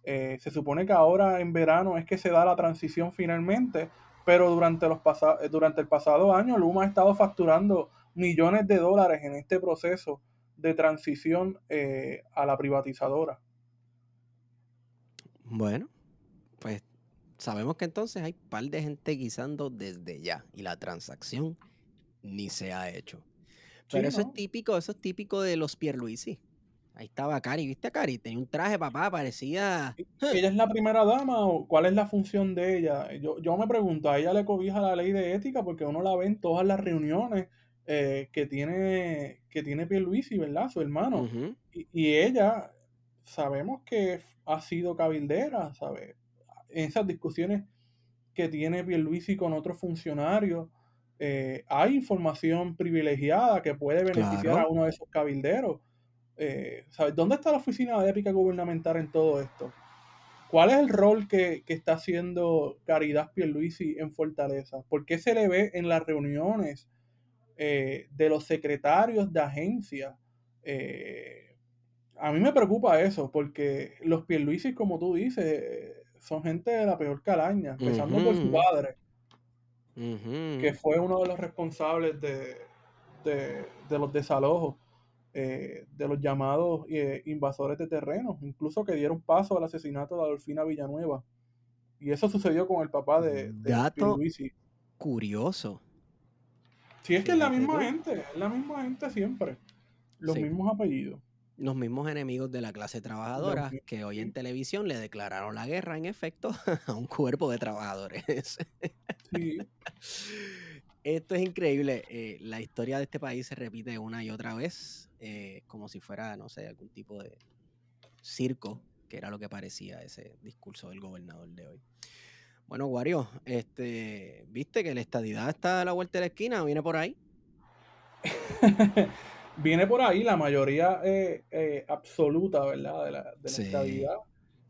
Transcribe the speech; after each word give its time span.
Eh, 0.04 0.38
se 0.40 0.50
supone 0.50 0.84
que 0.84 0.92
ahora 0.92 1.40
en 1.40 1.52
verano 1.52 1.96
es 1.96 2.04
que 2.04 2.18
se 2.18 2.30
da 2.30 2.44
la 2.44 2.56
transición 2.56 3.12
finalmente, 3.12 3.90
pero 4.24 4.50
durante, 4.50 4.88
los 4.88 4.98
eh, 5.40 5.48
durante 5.48 5.80
el 5.80 5.86
pasado 5.86 6.34
año 6.34 6.58
Luma 6.58 6.82
ha 6.82 6.86
estado 6.86 7.14
facturando 7.14 7.90
millones 8.14 8.66
de 8.66 8.78
dólares 8.78 9.20
en 9.22 9.36
este 9.36 9.60
proceso 9.60 10.20
de 10.56 10.74
transición 10.74 11.58
eh, 11.68 12.22
a 12.34 12.46
la 12.46 12.56
privatizadora. 12.56 13.38
Bueno, 15.44 15.88
sabemos 17.42 17.76
que 17.76 17.84
entonces 17.84 18.22
hay 18.22 18.36
un 18.40 18.48
par 18.48 18.64
de 18.64 18.82
gente 18.82 19.12
guisando 19.12 19.68
desde 19.68 20.20
ya 20.20 20.44
y 20.54 20.62
la 20.62 20.76
transacción 20.76 21.56
ni 22.22 22.48
se 22.48 22.72
ha 22.72 22.88
hecho. 22.88 23.20
Pero 23.90 24.08
eso 24.08 24.20
es 24.22 24.32
típico, 24.32 24.76
eso 24.78 24.92
es 24.92 24.98
típico 24.98 25.42
de 25.42 25.56
los 25.56 25.76
Pierluisi. 25.76 26.38
Ahí 26.94 27.06
estaba 27.06 27.40
Cari, 27.40 27.66
¿viste 27.66 27.88
a 27.88 27.90
Cari? 27.90 28.18
Tenía 28.18 28.38
un 28.38 28.46
traje, 28.46 28.78
papá, 28.78 29.10
parecía... 29.10 29.96
¿Ella 30.20 30.48
es 30.48 30.54
la 30.54 30.68
primera 30.68 31.04
dama 31.04 31.40
o 31.40 31.66
cuál 31.66 31.86
es 31.86 31.94
la 31.94 32.06
función 32.06 32.54
de 32.54 32.78
ella? 32.78 33.12
Yo, 33.14 33.38
yo 33.40 33.56
me 33.56 33.66
pregunto, 33.66 34.08
¿a 34.08 34.18
ella 34.18 34.32
le 34.32 34.44
cobija 34.44 34.80
la 34.80 34.94
ley 34.94 35.12
de 35.12 35.34
ética? 35.34 35.64
Porque 35.64 35.84
uno 35.84 36.00
la 36.02 36.14
ve 36.16 36.26
en 36.26 36.40
todas 36.40 36.66
las 36.66 36.80
reuniones 36.80 37.48
eh, 37.86 38.28
que 38.32 38.46
tiene 38.46 39.42
que 39.50 39.62
tiene 39.62 39.86
Pierluisi, 39.86 40.38
¿verdad? 40.38 40.68
Su 40.68 40.80
hermano. 40.80 41.28
y, 41.72 41.88
y, 41.92 42.14
ella, 42.14 42.72
sabemos 43.24 43.82
que 43.84 44.20
ha 44.46 44.60
sido 44.60 44.96
cabildera, 44.96 45.74
¿sabes? 45.74 46.14
En 46.74 46.88
esas 46.88 47.06
discusiones 47.06 47.64
que 48.34 48.48
tiene 48.48 48.84
Pierluisi 48.84 49.36
con 49.36 49.52
otros 49.52 49.78
funcionarios, 49.78 50.68
eh, 51.18 51.64
hay 51.68 51.94
información 51.94 52.76
privilegiada 52.76 53.62
que 53.62 53.74
puede 53.74 54.02
beneficiar 54.02 54.58
a 54.58 54.66
uno 54.66 54.84
de 54.84 54.90
esos 54.90 55.08
cabilderos. 55.08 55.80
Eh, 56.36 56.86
¿sabes? 56.90 57.14
¿Dónde 57.14 57.36
está 57.36 57.52
la 57.52 57.58
oficina 57.58 58.02
de 58.02 58.10
ética 58.10 58.32
gubernamental 58.32 58.96
en 58.96 59.12
todo 59.12 59.40
esto? 59.40 59.72
¿Cuál 60.50 60.70
es 60.70 60.78
el 60.78 60.88
rol 60.88 61.28
que, 61.28 61.62
está 61.68 61.94
haciendo 61.94 62.78
Caridad 62.84 63.32
Pierluisi 63.32 63.96
en 63.98 64.12
Fortaleza? 64.12 64.82
¿Por 64.88 65.06
qué 65.06 65.18
se 65.18 65.34
le 65.34 65.48
ve 65.48 65.70
en 65.74 65.88
las 65.88 66.04
reuniones 66.04 66.88
eh, 67.56 68.08
de 68.10 68.28
los 68.28 68.44
secretarios 68.44 69.32
de 69.32 69.40
agencia? 69.40 70.16
a 72.18 72.32
mí 72.32 72.38
me 72.38 72.52
preocupa 72.52 73.00
eso, 73.00 73.32
porque 73.32 73.94
los 74.02 74.24
Pierluisi, 74.26 74.74
como 74.74 74.98
tú 74.98 75.14
dices, 75.14 75.92
son 76.22 76.42
gente 76.42 76.70
de 76.70 76.86
la 76.86 76.96
peor 76.96 77.20
calaña, 77.20 77.76
empezando 77.78 78.22
por 78.22 78.36
su 78.36 78.50
padre, 78.50 78.96
que 79.94 80.72
fue 80.80 80.98
uno 80.98 81.20
de 81.20 81.26
los 81.26 81.38
responsables 81.38 82.20
de, 82.20 82.58
los 83.90 84.12
desalojos, 84.12 84.76
eh, 85.34 85.86
de 85.96 86.08
los 86.08 86.20
llamados 86.20 86.86
eh, 86.88 87.22
invasores 87.26 87.76
de 87.76 87.88
terrenos, 87.88 88.36
incluso 88.42 88.84
que 88.84 88.94
dieron 88.94 89.20
paso 89.20 89.58
al 89.58 89.64
asesinato 89.64 90.16
de 90.16 90.22
Adolfina 90.22 90.62
Villanueva. 90.62 91.24
Y 91.98 92.10
eso 92.10 92.28
sucedió 92.28 92.66
con 92.66 92.82
el 92.82 92.90
papá 92.90 93.20
de, 93.20 93.52
de 93.52 93.70
Dato 93.70 94.18
curioso. 94.98 95.80
Sí, 97.02 97.16
es 97.16 97.24
que 97.24 97.32
es 97.32 97.38
la 97.38 97.50
misma 97.50 97.82
gente, 97.82 98.24
es 98.32 98.38
la 98.38 98.48
misma 98.48 98.82
gente 98.82 99.10
siempre. 99.10 99.56
Los 100.20 100.36
mismos 100.36 100.72
apellidos 100.72 101.20
los 101.62 101.76
mismos 101.76 102.10
enemigos 102.10 102.50
de 102.50 102.60
la 102.60 102.72
clase 102.72 103.00
trabajadora 103.00 103.70
que 103.86 104.04
hoy 104.04 104.18
en 104.18 104.32
televisión 104.32 104.88
le 104.88 104.98
declararon 104.98 105.54
la 105.54 105.64
guerra, 105.64 105.96
en 105.96 106.06
efecto, 106.06 106.50
a 106.86 106.92
un 106.92 107.06
cuerpo 107.06 107.48
de 107.52 107.58
trabajadores. 107.58 108.24
Esto 111.04 111.34
es 111.36 111.40
increíble. 111.40 112.02
Eh, 112.08 112.38
la 112.40 112.60
historia 112.60 112.96
de 112.96 113.04
este 113.04 113.20
país 113.20 113.46
se 113.46 113.54
repite 113.54 113.96
una 113.96 114.24
y 114.24 114.30
otra 114.30 114.54
vez, 114.54 115.08
eh, 115.20 115.62
como 115.68 115.88
si 115.88 116.00
fuera, 116.00 116.36
no 116.36 116.48
sé, 116.48 116.66
algún 116.66 116.88
tipo 116.88 117.22
de 117.22 117.38
circo, 118.22 118.82
que 119.08 119.18
era 119.18 119.30
lo 119.30 119.38
que 119.38 119.48
parecía 119.48 120.02
ese 120.02 120.36
discurso 120.42 120.88
del 120.88 120.98
gobernador 120.98 121.48
de 121.50 121.68
hoy. 121.68 121.80
Bueno, 122.66 122.86
Wario, 122.86 123.28
este, 123.44 124.46
¿viste 124.48 124.82
que 124.82 124.96
la 124.96 125.00
estadidad 125.00 125.48
está 125.48 125.82
a 125.82 125.84
la 125.84 125.92
vuelta 125.92 126.18
de 126.18 126.22
la 126.22 126.26
esquina? 126.26 126.64
¿Viene 126.64 126.82
por 126.82 126.96
ahí? 126.96 127.16
viene 129.56 129.86
por 129.86 130.00
ahí 130.00 130.22
la 130.22 130.36
mayoría 130.36 131.00
eh, 131.04 131.44
eh, 131.50 131.84
absoluta, 131.88 132.64
¿verdad? 132.64 133.04
De 133.04 133.10
la, 133.10 133.34
de 133.40 133.48
estabilidad. 133.48 134.16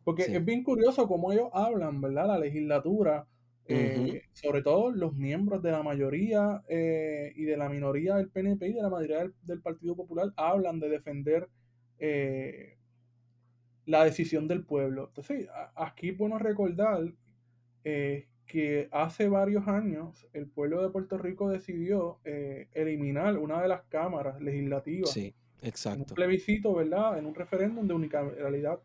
Porque 0.04 0.22
es 0.22 0.44
bien 0.44 0.64
curioso 0.64 1.06
cómo 1.06 1.32
ellos 1.32 1.48
hablan, 1.52 2.00
¿verdad? 2.00 2.26
La 2.26 2.38
legislatura 2.38 3.26
eh, 3.66 4.22
sobre 4.32 4.60
todo 4.60 4.90
los 4.90 5.14
miembros 5.14 5.62
de 5.62 5.70
la 5.70 5.84
mayoría 5.84 6.62
y 6.68 7.44
de 7.44 7.56
la 7.56 7.68
minoría 7.68 8.16
del 8.16 8.28
PNP 8.28 8.68
y 8.68 8.72
de 8.72 8.82
la 8.82 8.90
mayoría 8.90 9.30
del, 9.42 9.60
Partido 9.60 9.94
Popular 9.94 10.32
hablan 10.36 10.80
de 10.80 10.88
defender 10.88 11.48
la 13.86 14.04
decisión 14.04 14.48
del 14.48 14.64
pueblo. 14.64 15.06
Entonces, 15.08 15.48
aquí 15.76 16.10
es 16.10 16.18
bueno 16.18 16.38
recordar 16.38 17.12
que 18.46 18.88
hace 18.92 19.28
varios 19.28 19.66
años 19.68 20.26
el 20.33 20.46
pueblo 20.46 20.83
de 20.83 20.90
Puerto 20.90 21.16
Rico 21.16 21.48
decidió 21.48 22.18
eliminar 22.24 23.38
una 23.38 23.62
de 23.62 23.68
las 23.68 23.83
cámaras 23.85 24.40
legislativas. 24.40 25.11
Sí, 25.11 25.35
exacto. 25.62 26.02
En 26.02 26.11
un 26.11 26.14
plebiscito, 26.14 26.74
¿verdad? 26.74 27.18
En 27.18 27.26
un 27.26 27.35
referéndum 27.35 27.87
de 27.87 27.94
unicameralidad, 27.94 28.81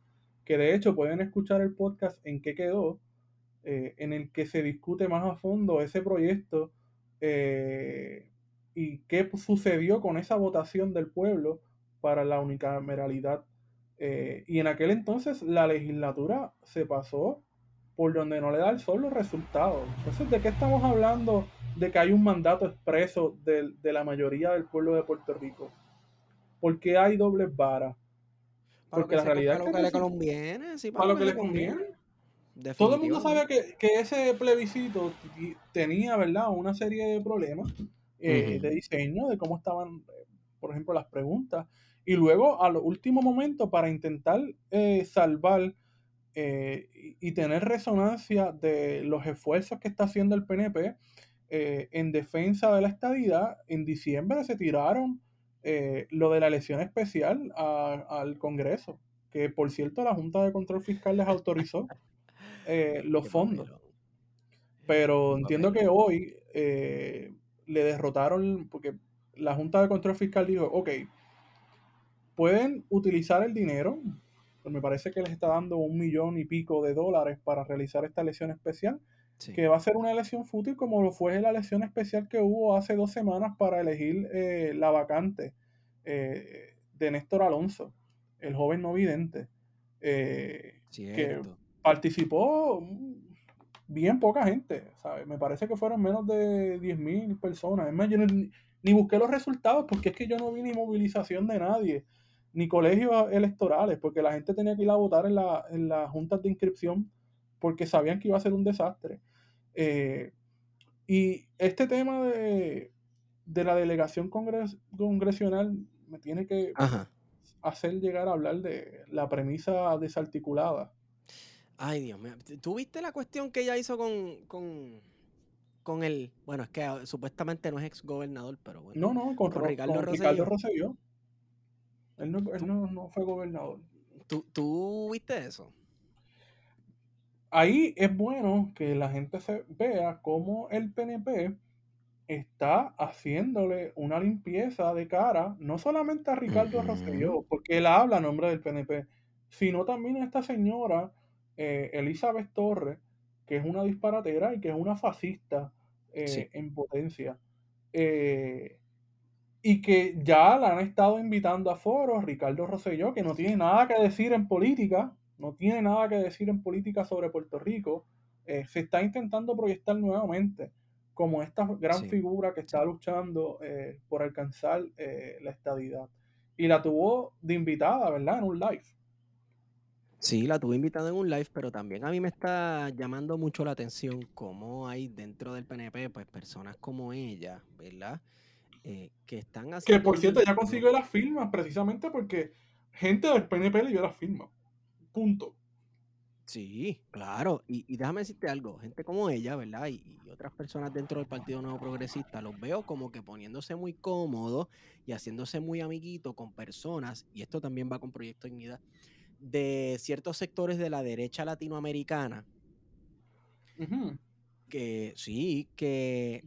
que 0.45 0.57
de 0.57 0.73
hecho 0.73 0.95
pueden 0.95 1.19
escuchar 1.19 1.61
el 1.61 1.73
podcast 1.73 2.17
en 2.23 2.41
qué 2.41 2.55
quedó 2.55 3.01
eh, 3.69 3.95
en 3.97 4.13
el 4.13 4.31
que 4.31 4.45
se 4.45 4.63
discute 4.63 5.09
más 5.09 5.25
a 5.25 5.35
fondo 5.35 5.81
ese 5.81 6.01
proyecto 6.01 6.71
eh, 7.19 8.25
y 8.73 8.99
qué 9.09 9.29
sucedió 9.35 9.99
con 9.99 10.17
esa 10.17 10.37
votación 10.37 10.93
del 10.93 11.07
pueblo 11.07 11.59
para 11.99 12.23
la 12.23 12.39
unicameralidad. 12.39 13.43
Eh, 13.97 14.45
y 14.47 14.59
en 14.59 14.67
aquel 14.67 14.91
entonces 14.91 15.41
la 15.41 15.67
legislatura 15.67 16.53
se 16.63 16.85
pasó 16.85 17.43
por 17.97 18.13
donde 18.13 18.39
no 18.39 18.51
le 18.51 18.59
da 18.59 18.69
el 18.69 18.79
sol 18.79 19.01
los 19.01 19.11
resultados. 19.11 19.81
Entonces, 19.97 20.29
¿de 20.29 20.39
qué 20.39 20.49
estamos 20.49 20.83
hablando 20.83 21.47
de 21.75 21.91
que 21.91 21.97
hay 21.97 22.11
un 22.11 22.23
mandato 22.23 22.67
expreso 22.67 23.35
de, 23.43 23.73
la 23.91 24.03
mayoría 24.03 24.51
del 24.51 24.65
pueblo 24.65 24.93
de 24.93 25.01
Puerto 25.01 25.33
Rico? 25.33 25.71
¿Por 26.61 26.79
qué 26.79 26.95
hay 26.95 27.17
dobles 27.17 27.53
varas? 27.53 27.95
Porque 28.91 29.15
la 29.15 29.23
realidad 29.23 29.55
es 29.55 29.75
que, 29.75 29.81
le 29.81 29.91
conviene, 29.91 30.75
para, 30.93 31.05
lo 31.07 31.17
que 31.17 31.25
le 31.25 31.35
conviene. 31.35 31.85
Todo 32.77 32.95
el 32.95 33.01
mundo 33.01 33.19
sabe 33.19 33.47
que, 33.47 33.99
ese 33.99 34.35
plebiscito 34.35 35.11
tenía, 35.71 36.15
¿verdad?, 36.17 36.49
una 36.51 36.75
serie 36.75 37.03
de 37.03 37.19
problemas 37.19 37.73
eh, 38.19 38.59
de 38.61 38.69
diseño, 38.69 39.27
de 39.27 39.39
cómo 39.39 39.57
estaban, 39.57 40.03
por 40.59 40.69
ejemplo, 40.69 40.93
las 40.93 41.07
preguntas. 41.07 41.65
Y 42.05 42.13
luego, 42.13 42.61
a 42.61 42.69
lo 42.69 42.83
último 42.83 43.23
momento, 43.23 43.71
para 43.71 43.89
intentar 43.89 44.39
eh, 44.69 45.03
salvar 45.03 45.73
eh, 46.39 46.89
y, 47.19 47.31
tener 47.31 47.65
resonancia 47.65 48.51
de 48.51 49.03
los 49.03 49.25
esfuerzos 49.25 49.79
que 49.79 49.87
está 49.87 50.03
haciendo 50.03 50.35
el 50.35 50.45
PNP 50.45 50.95
en 51.49 52.11
defensa 52.11 52.75
de 52.75 52.81
la 52.81 52.89
estadidad, 52.89 53.57
en 53.67 53.85
diciembre 53.85 54.43
se 54.43 54.57
tiraron 54.57 55.21
lo 56.09 56.29
de 56.31 56.39
la 56.41 56.47
elección 56.47 56.81
especial 56.81 57.53
al 57.55 58.37
Congreso, 58.37 58.99
que 59.31 59.49
por 59.49 59.71
cierto 59.71 60.03
la 60.03 60.13
Junta 60.13 60.43
de 60.43 60.51
Control 60.51 60.81
Fiscal 60.81 61.17
les 61.17 61.27
autorizó. 61.27 61.87
Eh, 62.69 63.01
los 63.05 63.29
fondos. 63.29 63.71
Pero 64.85 65.37
entiendo 65.37 65.71
que 65.71 65.87
hoy 65.87 66.35
eh, 66.53 67.33
le 67.65 67.83
derrotaron, 67.83 68.67
porque 68.69 68.93
la 69.35 69.55
Junta 69.55 69.81
de 69.81 69.87
Control 69.87 70.17
Fiscal 70.17 70.45
dijo, 70.45 70.65
ok, 70.65 70.89
pueden 72.35 72.85
utilizar 72.89 73.41
el 73.43 73.53
dinero, 73.53 74.01
pues 74.67 74.73
me 74.73 74.81
parece 74.81 75.11
que 75.11 75.21
les 75.21 75.31
está 75.31 75.47
dando 75.47 75.77
un 75.77 75.97
millón 75.97 76.37
y 76.37 76.43
pico 76.43 76.83
de 76.83 76.93
dólares 76.93 77.39
para 77.41 77.63
realizar 77.63 78.03
esta 78.03 78.19
elección 78.19 78.51
especial, 78.51 78.99
que 79.55 79.69
va 79.69 79.77
a 79.77 79.79
ser 79.79 79.95
una 79.95 80.11
elección 80.11 80.43
fútil 80.43 80.75
como 80.75 81.01
lo 81.01 81.13
fue 81.13 81.39
la 81.39 81.51
elección 81.51 81.83
especial 81.83 82.27
que 82.27 82.41
hubo 82.41 82.75
hace 82.75 82.97
dos 82.97 83.13
semanas 83.13 83.55
para 83.57 83.79
elegir 83.79 84.27
eh, 84.33 84.73
la 84.75 84.91
vacante 84.91 85.53
de 86.03 87.11
Néstor 87.11 87.43
Alonso, 87.43 87.93
el 88.41 88.55
joven 88.55 88.81
no 88.81 88.91
vidente. 88.91 89.47
que 90.01 91.39
participó 91.81 92.85
bien 93.87 94.19
poca 94.19 94.43
gente, 94.43 94.83
Me 95.27 95.37
parece 95.37 95.65
que 95.65 95.77
fueron 95.77 96.01
menos 96.01 96.27
de 96.27 96.77
10.000 96.81 97.39
personas. 97.39 97.87
Es 97.87 97.93
más, 97.93 98.09
yo 98.09 98.17
ni, 98.17 98.51
busqué 98.91 99.17
los 99.17 99.31
resultados 99.31 99.85
porque 99.87 100.09
es 100.09 100.15
que 100.15 100.27
yo 100.27 100.37
no 100.37 100.51
vi 100.51 100.61
ni 100.61 100.73
movilización 100.73 101.47
de 101.47 101.57
nadie, 101.57 102.03
ni 102.53 102.67
colegios 102.67 103.31
electorales, 103.31 103.99
porque 103.99 104.21
la 104.21 104.33
gente 104.33 104.53
tenía 104.53 104.75
que 104.75 104.83
ir 104.83 104.89
a 104.89 104.95
votar 104.95 105.25
en, 105.25 105.35
la, 105.35 105.65
en 105.69 105.89
las 105.89 106.09
juntas 106.09 106.41
de 106.41 106.49
inscripción 106.49 107.11
porque 107.59 107.85
sabían 107.85 108.19
que 108.19 108.27
iba 108.27 108.37
a 108.37 108.41
ser 108.41 108.53
un 108.53 108.63
desastre. 108.63 109.19
Eh, 109.73 110.33
y 111.07 111.45
este 111.57 111.87
tema 111.87 112.23
de, 112.23 112.91
la 113.45 113.75
delegación 113.75 114.29
congresional 114.29 115.77
me 116.07 116.19
tiene 116.19 116.45
que 116.45 116.73
hacer 117.61 117.99
llegar 117.99 118.27
a 118.27 118.31
hablar 118.33 118.61
de 118.61 119.03
la 119.09 119.27
premisa 119.29 119.97
desarticulada 119.97 120.91
Ay, 121.77 122.01
Dios 122.01 122.19
mío. 122.19 122.33
¿Tú 122.59 122.75
viste 122.75 123.01
la 123.01 123.11
cuestión 123.11 123.51
que 123.51 123.61
ella 123.61 123.77
hizo 123.77 123.97
con, 123.97 124.45
con, 124.47 124.99
con 125.83 126.03
el. 126.03 126.31
Bueno, 126.45 126.63
es 126.63 126.69
que 126.69 127.05
supuestamente 127.05 127.71
no 127.71 127.79
es 127.79 127.85
ex 127.85 128.03
gobernador, 128.03 128.57
pero 128.63 128.81
bueno. 128.81 128.99
No, 128.99 129.13
no, 129.13 129.35
con, 129.35 129.51
Ricardo, 129.51 130.01
Rosselló. 130.01 130.97
Él, 132.17 132.31
no, 132.31 132.39
él 132.53 132.67
no, 132.67 133.09
fue 133.09 133.23
gobernador. 133.23 133.79
¿Tú, 134.27 134.45
¿Tú 134.51 135.09
viste 135.11 135.37
eso? 135.37 135.71
Ahí 137.49 137.93
es 137.95 138.15
bueno 138.15 138.71
que 138.75 138.95
la 138.95 139.09
gente 139.09 139.39
se 139.39 139.63
vea 139.69 140.19
cómo 140.21 140.67
el 140.69 140.91
PNP 140.91 141.55
está 142.27 142.93
haciéndole 142.97 143.93
una 143.95 144.19
limpieza 144.19 144.93
de 144.93 145.07
cara, 145.07 145.55
no 145.59 145.77
solamente 145.77 146.29
a 146.29 146.35
Ricardo 146.35 146.81
Rosselló, 146.81 147.43
porque 147.47 147.77
él 147.77 147.85
habla 147.85 148.17
a 148.17 148.21
nombre 148.21 148.49
del 148.49 148.59
PNP, 148.59 149.05
sino 149.49 149.85
también 149.85 150.17
a 150.17 150.25
esta 150.25 150.41
señora 150.41 151.11
eh, 151.55 151.89
Elizabeth 151.93 152.51
Torres, 152.53 152.97
que 153.45 153.55
es 153.55 153.65
una 153.65 153.83
disparatera 153.83 154.53
y 154.53 154.59
que 154.59 154.69
es 154.69 154.75
una 154.75 154.97
fascista 154.97 155.71
eh, 156.11 156.49
en 156.51 156.73
potencia. 156.73 157.37
Eh, 157.93 158.77
y 159.69 159.81
que 159.81 160.17
ya 160.23 160.57
la 160.57 160.71
han 160.71 160.79
estado 160.79 161.19
invitando 161.19 161.69
a 161.69 161.75
foros, 161.75 162.23
Ricardo 162.23 162.65
Rosselló, 162.65 163.13
que 163.13 163.21
no 163.21 163.35
tiene 163.35 163.57
nada 163.57 163.85
que 163.85 164.01
decir 164.01 164.31
en 164.31 164.47
política, 164.47 165.13
no 165.37 165.55
tiene 165.55 165.81
nada 165.81 166.07
que 166.07 166.15
decir 166.15 166.47
en 166.47 166.63
política 166.63 167.03
sobre 167.03 167.29
Puerto 167.29 167.59
Rico, 167.59 168.05
se 168.45 168.79
está 168.79 169.01
intentando 169.01 169.57
proyectar 169.57 169.97
nuevamente 169.97 170.71
como 171.13 171.43
esta 171.43 171.67
gran 171.81 172.05
figura 172.05 172.53
que 172.53 172.61
está 172.61 172.85
luchando 172.85 173.59
por 174.07 174.23
alcanzar 174.23 174.85
la 175.41 175.51
estadidad. 175.51 176.07
Y 176.55 176.67
la 176.67 176.81
tuvo 176.81 177.33
de 177.41 177.55
invitada, 177.55 178.09
¿verdad? 178.09 178.37
En 178.37 178.45
un 178.45 178.59
live. 178.59 178.85
Sí, 180.17 180.47
la 180.47 180.59
tuve 180.59 180.77
invitada 180.77 181.09
en 181.09 181.15
un 181.15 181.29
live, 181.29 181.47
pero 181.51 181.73
también 181.73 182.05
a 182.05 182.11
mí 182.11 182.21
me 182.21 182.29
está 182.29 182.89
llamando 182.91 183.37
mucho 183.37 183.65
la 183.65 183.71
atención 183.71 184.21
cómo 184.33 184.87
hay 184.87 185.09
dentro 185.09 185.53
del 185.53 185.65
PNP, 185.65 186.09
pues 186.09 186.25
personas 186.25 186.77
como 186.77 187.11
ella, 187.11 187.61
¿verdad? 187.77 188.21
Eh, 188.89 189.11
que 189.25 189.37
están 189.39 189.73
haciendo... 189.73 189.85
Que 189.85 189.99
por 190.01 190.17
cierto, 190.17 190.41
ya 190.41 190.55
consiguió 190.55 190.93
las 190.93 191.09
firmas 191.09 191.49
precisamente 191.51 192.09
porque 192.09 192.53
gente 192.91 193.27
del 193.27 193.45
PNP 193.45 193.83
le 193.83 193.89
dio 193.89 194.01
las 194.01 194.15
firmas. 194.15 194.47
Punto. 195.11 195.53
Sí, 196.45 197.01
claro. 197.11 197.65
Y, 197.67 197.97
déjame 197.97 198.21
decirte 198.21 198.47
algo, 198.47 198.77
gente 198.77 199.03
como 199.03 199.29
ella, 199.29 199.57
¿verdad? 199.57 199.87
Y, 199.87 200.01
y, 200.25 200.29
otras 200.29 200.53
personas 200.53 200.93
dentro 200.93 201.19
del 201.19 201.27
Partido 201.27 201.61
Nuevo 201.61 201.77
Progresista, 201.81 202.41
los 202.41 202.57
veo 202.61 202.85
como 202.85 203.11
que 203.11 203.21
poniéndose 203.21 203.75
muy 203.75 203.91
cómodos 203.91 204.69
y 205.05 205.11
haciéndose 205.11 205.59
muy 205.59 205.81
amiguitos 205.81 206.33
con 206.33 206.53
personas, 206.53 207.25
y 207.33 207.41
esto 207.41 207.59
también 207.59 207.89
va 207.91 207.99
con 207.99 208.13
Proyecto 208.13 208.47
Dignidad, 208.47 208.79
de 209.37 209.97
ciertos 209.99 210.37
sectores 210.37 210.77
de 210.77 210.89
la 210.89 211.03
derecha 211.03 211.43
latinoamericana. 211.43 212.45
Que 214.69 215.13
sí, 215.17 215.67
que 215.75 216.45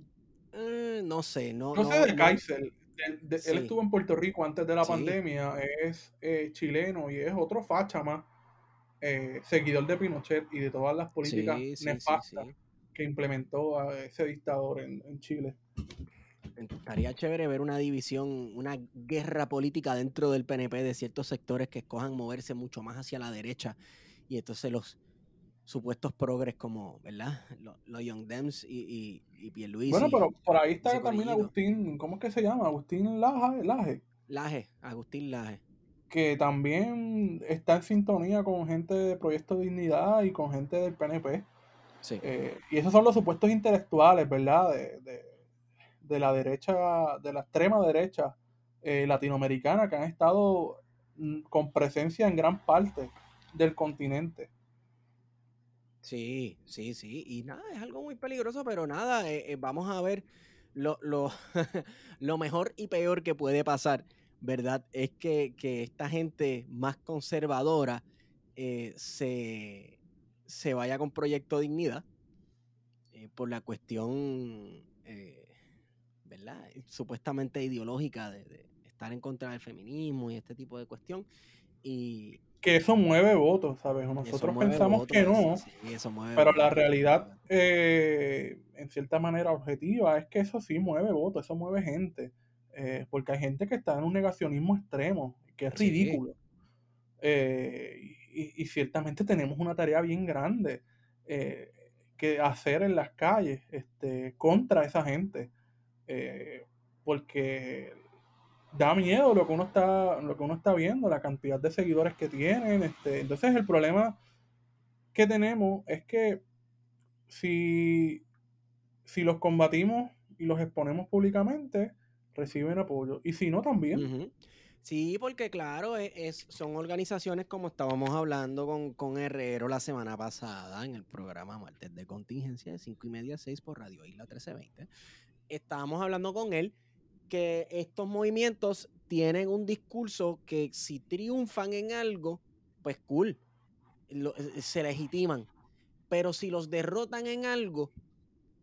eh, 0.53 1.03
no 1.05 1.23
sé, 1.23 1.53
no. 1.53 1.75
No, 1.75 1.91
sé 1.91 2.07
de 2.07 2.15
Kaiser. 2.15 2.73
Él 2.97 3.59
estuvo 3.59 3.81
en 3.81 3.91
Puerto 3.91 4.15
Rico 4.15 4.45
antes 4.45 4.67
de 4.67 4.75
la 4.75 4.85
pandemia, 4.85 5.55
es 5.83 6.13
eh, 6.21 6.51
chileno 6.53 7.11
y 7.11 7.17
es 7.17 7.33
otro 7.35 7.63
facha 7.63 8.03
más, 8.03 8.23
eh, 9.01 9.41
seguidor 9.43 9.87
de 9.87 9.97
Pinochet 9.97 10.47
y 10.53 10.59
de 10.59 10.71
todas 10.71 10.95
las 10.95 11.11
políticas 11.11 11.59
nefastas 11.83 12.47
que 12.93 13.03
implementó 13.03 13.81
a 13.81 13.99
ese 13.99 14.27
dictador 14.27 14.81
en 14.81 15.19
Chile. 15.21 15.55
Estaría 16.69 17.15
chévere 17.15 17.47
ver 17.47 17.63
una 17.63 17.79
división, 17.79 18.53
una 18.55 18.79
guerra 18.95 19.49
política 19.49 19.95
dentro 19.95 20.31
del 20.31 20.45
PNP 20.45 20.83
de 20.83 20.93
ciertos 20.93 21.27
sectores 21.27 21.69
que 21.69 21.79
escojan 21.79 22.15
moverse 22.15 22.53
mucho 22.53 22.83
más 22.83 22.97
hacia 22.97 23.19
la 23.19 23.31
derecha 23.31 23.77
y 24.29 24.37
entonces 24.37 24.71
los 24.71 24.99
supuestos 25.71 26.13
progres 26.13 26.57
como, 26.57 27.01
¿verdad? 27.03 27.45
Los, 27.87 28.05
Young 28.05 28.27
Dems 28.27 28.65
y, 28.65 29.23
y, 29.39 29.51
Pierluisi. 29.51 29.93
Bueno, 29.93 30.09
pero 30.11 30.31
por 30.45 30.57
ahí 30.57 30.73
está 30.73 31.01
también 31.01 31.29
Agustín, 31.29 31.97
¿cómo 31.97 32.17
es 32.17 32.21
que 32.21 32.31
se 32.31 32.43
llama? 32.43 32.67
Agustín 32.67 33.21
Laje. 33.21 33.65
Laje, 33.65 34.03
Laje 34.29 34.69
Agustín 34.83 35.31
Laje. 35.31 35.61
Que 36.09 36.37
también 36.37 37.41
está 37.49 37.77
en 37.77 37.83
sintonía 37.85 38.43
con 38.43 38.67
gente 38.67 38.95
de 38.95 39.17
Proyecto 39.17 39.57
Dignidad 39.57 40.23
y 40.25 40.33
con 40.33 40.51
gente 40.51 40.77
del 40.77 40.95
PNP. 40.95 41.45
Sí. 42.01 42.19
Eh, 42.23 42.59
y 42.71 42.79
esos 42.79 42.91
son 42.91 43.05
los 43.05 43.15
supuestos 43.15 43.49
intelectuales, 43.49 44.29
¿verdad? 44.29 44.73
de, 44.73 45.23
de 46.11 46.19
la 46.19 46.33
derecha, 46.33 46.75
de 47.23 47.33
la 47.33 47.41
extrema 47.41 47.87
derecha 47.87 48.35
eh, 48.83 49.07
latinoamericana 49.07 49.89
que 49.89 49.97
han 49.97 50.03
estado 50.03 50.81
mm, 51.17 51.43
con 51.43 51.73
presencia 51.73 52.27
en 52.27 52.35
gran 52.35 52.59
parte 52.67 53.11
del 53.55 53.75
continente. 53.75 54.51
Sí, 56.01 56.57
sí, 56.65 56.95
sí. 56.95 57.25
Y 57.27 57.43
nada, 57.45 57.63
es 57.73 57.83
algo 57.83 58.03
muy 58.03 58.15
peligroso, 58.15 58.65
pero 58.65 58.87
nada, 58.87 59.31
eh, 59.31 59.53
eh, 59.53 59.57
vamos 59.57 59.91
a 59.91 60.01
ver 60.01 60.25
lo, 60.75 60.99
lo, 61.03 61.31
lo, 62.21 62.39
mejor 62.39 62.73
y 62.77 62.87
peor 62.89 63.23
que 63.23 63.35
puede 63.35 63.65
pasar, 63.65 64.05
¿verdad? 64.41 64.85
Es 64.93 65.11
que, 65.11 65.55
que 65.57 65.83
esta 65.83 66.09
gente 66.09 66.67
más 66.71 66.97
conservadora 66.97 68.03
eh, 68.57 68.95
se, 68.97 69.99
se, 70.47 70.75
vaya 70.75 70.99
con 70.99 71.11
Proyecto 71.11 71.59
Dignidad 71.59 72.05
por 73.35 73.51
la 73.51 73.61
cuestión, 73.61 74.83
¿verdad? 76.25 76.71
Supuestamente 76.87 77.63
ideológica 77.63 78.31
de, 78.31 78.45
de 78.45 78.89
estar 78.89 79.13
en 79.13 79.21
contra 79.21 79.51
del 79.51 79.61
feminismo 79.61 80.31
y 80.31 80.37
este 80.37 80.55
tipo 80.55 80.79
de 80.79 80.87
cuestión. 80.87 81.27
Y, 81.83 82.41
que 82.61 82.77
eso 82.77 82.97
mueve 82.97 83.35
votos, 83.35 83.81
¿sabes? 83.81 84.07
Nosotros 84.07 84.57
pensamos 84.57 85.07
que 85.07 85.23
no, 85.23 85.55
pero 86.37 86.53
la 86.53 86.71
realidad, 86.71 87.39
eh, 87.49 88.59
en 88.75 88.91
cierta 88.91 89.19
manera 89.19 89.53
objetiva, 89.53 90.19
es 90.19 90.27
que 90.27 90.41
eso 90.41 90.61
sí 90.61 90.79
mueve 90.79 91.13
votos, 91.13 91.47
eso 91.47 91.55
mueve 91.55 91.83
gente, 91.83 92.33
eh, 92.75 93.07
porque 93.09 93.33
hay 93.33 93.39
gente 93.39 93.67
que 93.67 93.77
está 93.77 93.97
en 93.97 94.05
un 94.05 94.13
negacionismo 94.13 94.77
extremo, 94.77 95.37
que 95.57 95.67
es 95.67 95.75
ridículo. 95.75 96.35
Eh, 97.23 98.17
y, 98.33 98.65
ciertamente 98.67 99.25
tenemos 99.25 99.59
una 99.59 99.75
tarea 99.75 100.01
bien 100.01 100.25
grande 100.25 100.83
que 102.17 102.41
hacer 102.41 102.83
en 102.83 102.95
las 102.95 103.11
calles 103.11 103.63
este, 103.71 104.35
contra 104.37 104.85
esa 104.85 105.03
gente, 105.03 105.51
porque 107.05 107.93
da 108.77 108.95
miedo 108.95 109.35
lo 109.35 109.47
que 109.47 109.53
uno 109.53 109.65
está, 109.65 110.21
lo 110.21 110.37
que 110.37 110.43
uno 110.43 110.55
está 110.55 110.75
viendo, 110.75 111.09
la 111.09 111.21
cantidad 111.21 111.61
de 111.61 111.71
seguidores 111.71 112.15
que 112.15 112.29
tienen. 112.29 112.83
Este, 112.83 113.21
entonces 113.21 113.55
el 113.55 113.67
problema 113.67 114.19
que 115.13 115.27
tenemos 115.27 115.85
es 115.87 116.05
que 116.05 116.43
si, 117.29 118.25
si 119.05 119.23
los 119.23 119.39
combatimos 119.39 120.11
y 120.39 120.47
los 120.47 120.61
exponemos 120.61 121.09
públicamente, 121.09 121.93
reciben 122.35 122.79
apoyo. 122.79 123.21
Y 123.25 123.33
si 123.33 123.51
no, 123.51 123.63
también. 123.63 124.33
Sí, 124.83 125.19
porque 125.21 125.51
claro, 125.51 125.99
e, 125.99 126.13
es, 126.15 126.47
son 126.49 126.77
organizaciones 126.77 127.47
como 127.47 127.69
estábamos 127.69 128.11
hablando 128.11 128.67
con, 128.67 128.95
con, 128.95 129.19
Herrero 129.19 129.69
la 129.69 129.79
semana 129.79 130.17
pasada 130.17 130.85
en 130.87 130.95
el 130.95 131.05
programa 131.05 131.59
Martes 131.59 131.95
de 131.95 132.07
Contingencia 132.07 132.73
de 132.73 132.79
5 132.79 133.07
y 133.07 133.11
media 133.11 133.35
a 133.35 133.39
6 133.39 133.61
por 133.61 133.79
Radio 133.79 134.05
Isla 134.07 134.25
1320. 134.25 134.89
Estábamos 135.51 136.01
hablando 136.01 136.33
con 136.33 136.55
él 136.55 136.73
que 137.31 137.67
estos 137.71 138.07
movimientos 138.07 138.91
tienen 139.09 139.49
un 139.49 139.65
discurso 139.65 140.39
que 140.45 140.69
si 140.75 141.01
triunfan 141.01 141.73
en 141.73 141.93
algo, 141.93 142.43
pues 142.83 142.99
cool, 143.07 143.39
eh, 144.11 144.61
se 144.61 144.83
legitiman. 144.83 145.49
Pero 146.11 146.35
si 146.35 146.51
los 146.51 146.69
derrotan 146.69 147.27
en 147.27 147.47
algo, 147.47 147.91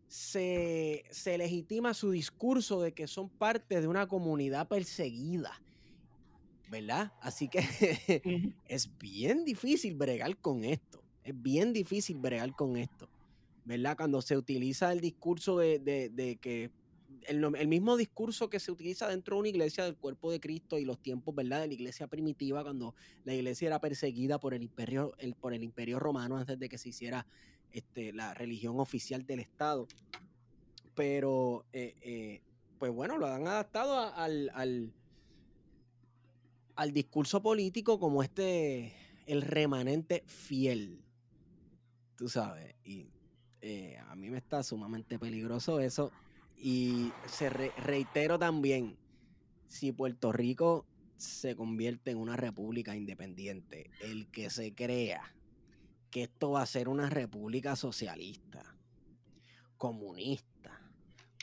se, 0.06 1.04
legitima 1.36 1.92
su 1.94 2.10
discurso 2.10 2.80
de 2.80 2.92
que 2.92 3.08
son 3.08 3.28
parte 3.28 3.80
de 3.80 3.88
una 3.88 4.06
comunidad 4.06 4.68
perseguida. 4.68 5.60
¿Verdad? 6.70 7.12
Así 7.20 7.48
que 7.48 7.58
es 8.68 8.98
bien 8.98 9.44
difícil 9.44 9.96
bregar 9.96 10.36
con 10.36 10.64
esto. 10.64 11.02
Es 11.24 11.40
bien 11.42 11.72
difícil 11.72 12.18
bregar 12.18 12.54
con 12.54 12.76
esto. 12.76 13.08
¿Verdad? 13.64 13.96
Cuando 13.96 14.22
se 14.22 14.36
utiliza 14.36 14.92
el 14.92 15.00
discurso 15.00 15.58
de, 15.58 15.78
de 15.78 16.36
que 16.40 16.70
el, 17.28 17.68
mismo 17.68 17.96
discurso 17.96 18.48
que 18.48 18.58
se 18.58 18.72
utiliza 18.72 19.08
dentro 19.08 19.36
de 19.36 19.40
una 19.40 19.48
iglesia 19.48 19.84
del 19.84 19.96
cuerpo 19.96 20.30
de 20.30 20.40
Cristo 20.40 20.78
y 20.78 20.84
los 20.84 20.98
tiempos, 20.98 21.34
¿verdad? 21.34 21.60
De 21.60 21.68
la 21.68 21.74
iglesia 21.74 22.06
primitiva, 22.06 22.62
cuando 22.62 22.94
la 23.24 23.34
iglesia 23.34 23.66
era 23.66 23.80
perseguida 23.80 24.40
por 24.40 24.54
el 24.54 24.62
imperio, 24.62 25.14
por 25.40 25.54
el 25.54 25.62
imperio 25.62 25.98
romano 25.98 26.38
antes 26.38 26.58
de 26.58 26.68
que 26.68 26.78
se 26.78 26.88
hiciera 26.88 27.26
este, 27.70 28.12
la 28.12 28.34
religión 28.34 28.80
oficial 28.80 29.26
del 29.26 29.40
Estado. 29.40 29.86
Pero, 30.94 31.64
eh, 31.72 31.94
eh, 32.00 32.40
pues 32.78 32.92
bueno, 32.92 33.18
lo 33.18 33.26
han 33.26 33.46
adaptado 33.46 33.98
al, 34.14 34.50
al, 34.54 34.92
al 36.76 36.92
discurso 36.92 37.42
político 37.42 38.00
como 38.00 38.22
este, 38.22 38.94
el 39.26 39.42
remanente 39.42 40.24
fiel. 40.26 41.04
Tú 42.16 42.28
sabes, 42.28 42.74
y 42.84 43.10
eh, 43.60 43.98
a 44.08 44.16
mí 44.16 44.30
me 44.30 44.38
está 44.38 44.62
sumamente 44.62 45.18
peligroso 45.18 45.80
eso. 45.80 46.10
Y 46.60 47.12
se 47.26 47.50
reitero 47.50 48.38
también, 48.38 48.96
si 49.68 49.92
Puerto 49.92 50.32
Rico 50.32 50.86
se 51.16 51.54
convierte 51.56 52.10
en 52.10 52.18
una 52.18 52.36
república 52.36 52.96
independiente, 52.96 53.90
el 54.00 54.28
que 54.30 54.50
se 54.50 54.74
crea 54.74 55.34
que 56.10 56.24
esto 56.24 56.52
va 56.52 56.62
a 56.62 56.66
ser 56.66 56.88
una 56.88 57.08
república 57.10 57.76
socialista, 57.76 58.74
comunista, 59.76 60.80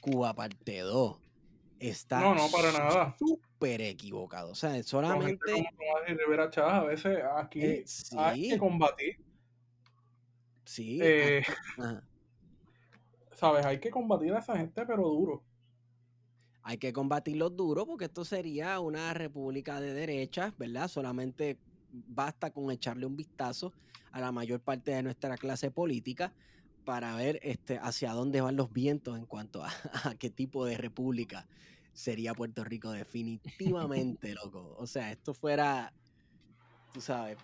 Cuba 0.01 0.33
parte 0.33 0.79
2, 0.79 1.17
está 1.79 2.19
no, 2.19 2.35
no, 2.35 2.49
para 2.51 2.71
nada. 2.71 3.15
súper 3.17 3.81
equivocado. 3.81 4.51
O 4.51 4.55
sea, 4.55 4.81
solamente... 4.83 5.39
Rivera 6.07 6.49
Chávez, 6.49 6.73
a 6.73 6.83
veces 6.83 7.23
aquí 7.37 7.61
eh, 7.61 7.85
hay 8.17 8.49
que 8.49 8.57
combatir. 8.57 9.17
Sí. 10.65 10.99
Eh, 11.01 11.43
¿sabes? 13.35 13.65
Hay 13.65 13.79
que 13.79 13.91
combatir 13.91 14.33
a 14.33 14.39
esa 14.39 14.57
gente, 14.57 14.85
pero 14.85 15.03
duro. 15.03 15.43
Hay 16.63 16.77
que 16.77 16.91
combatirlos 16.91 17.55
duro 17.55 17.85
porque 17.85 18.05
esto 18.05 18.25
sería 18.25 18.79
una 18.79 19.13
república 19.13 19.79
de 19.79 19.93
derechas, 19.93 20.57
¿verdad? 20.57 20.87
Solamente 20.87 21.59
basta 21.91 22.51
con 22.51 22.71
echarle 22.71 23.05
un 23.05 23.15
vistazo 23.15 23.71
a 24.11 24.19
la 24.19 24.31
mayor 24.31 24.61
parte 24.61 24.91
de 24.91 25.03
nuestra 25.03 25.37
clase 25.37 25.69
política 25.69 26.33
para 26.83 27.15
ver 27.15 27.39
este, 27.43 27.77
hacia 27.77 28.13
dónde 28.13 28.41
van 28.41 28.55
los 28.55 28.71
vientos 28.73 29.17
en 29.17 29.25
cuanto 29.25 29.63
a, 29.63 29.69
a 30.03 30.15
qué 30.15 30.29
tipo 30.29 30.65
de 30.65 30.77
república 30.77 31.45
sería 31.93 32.33
Puerto 32.33 32.63
Rico 32.63 32.91
definitivamente, 32.91 34.33
loco. 34.33 34.75
O 34.77 34.87
sea, 34.87 35.11
esto 35.11 35.33
fuera 35.33 35.93
tú 36.95 37.01
sabes, 37.01 37.37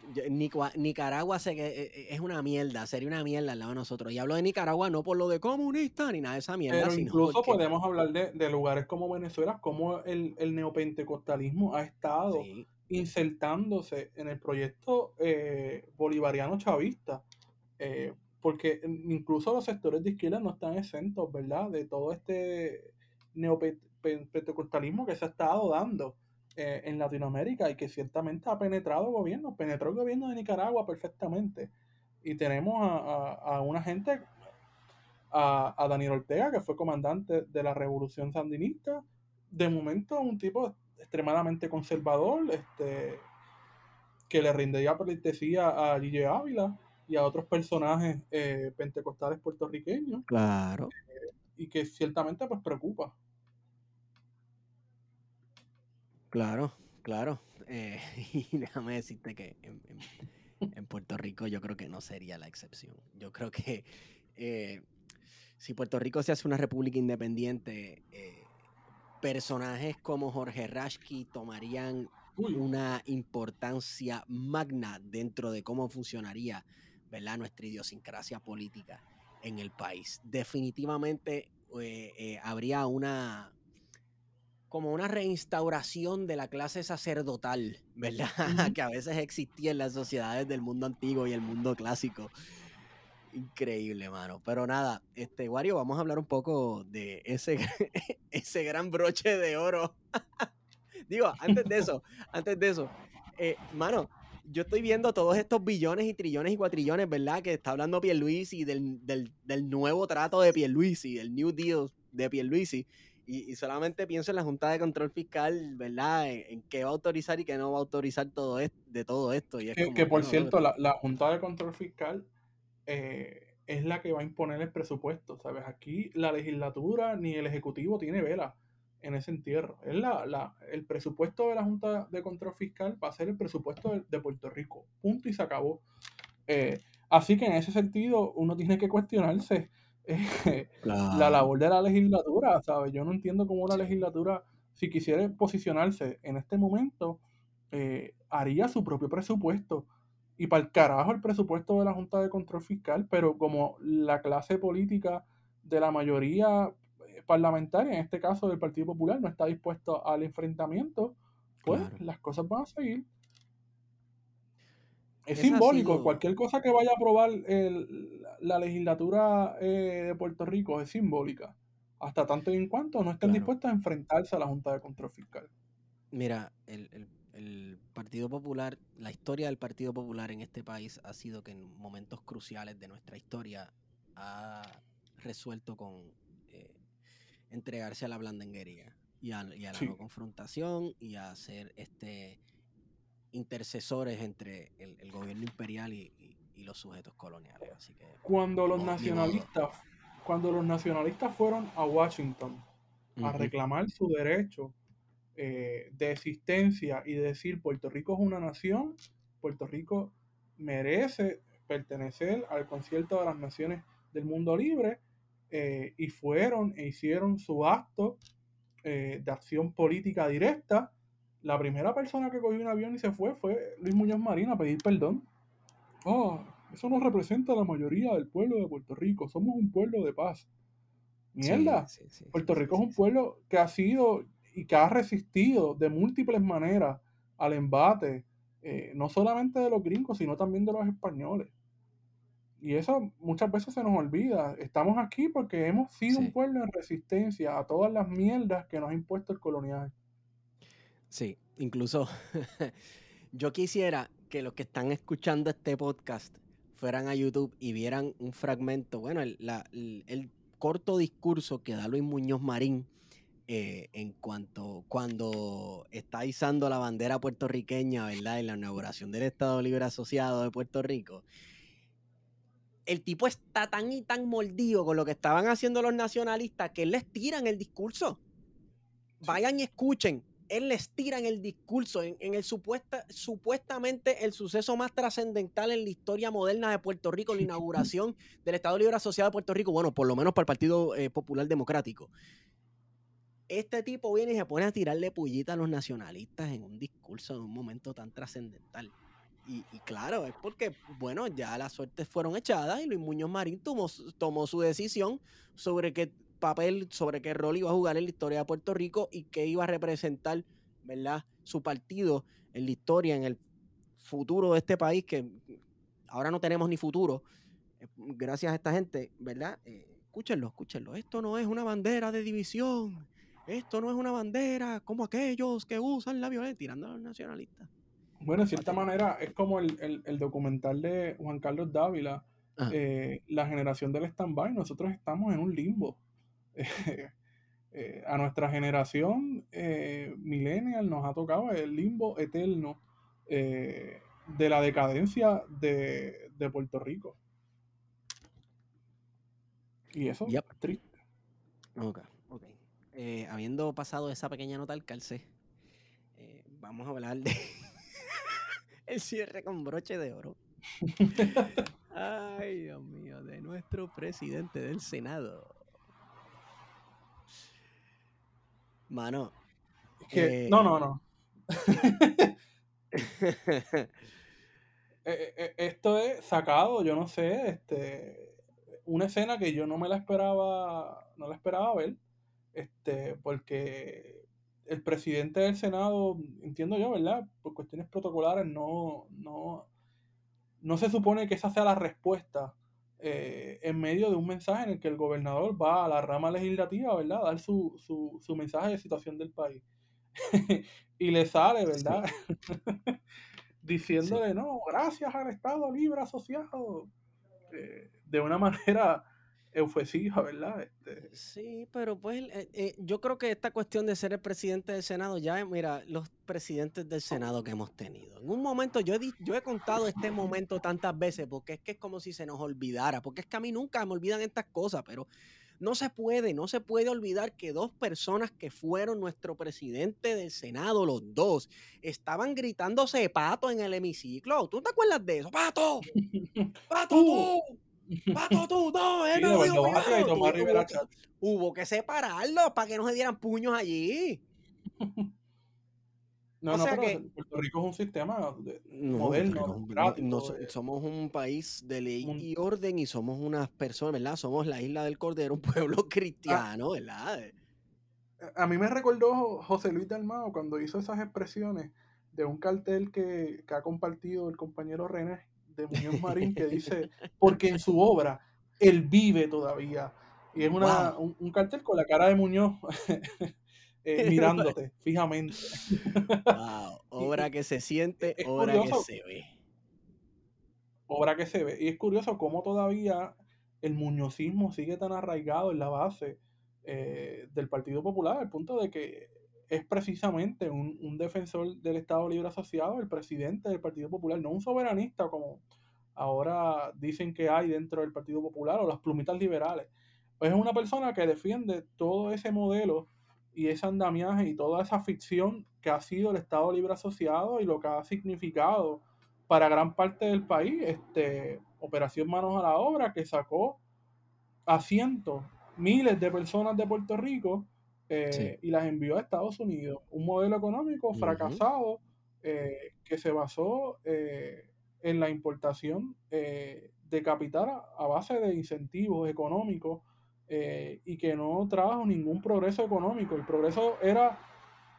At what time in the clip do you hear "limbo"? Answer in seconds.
335.56-335.98, 341.74-342.20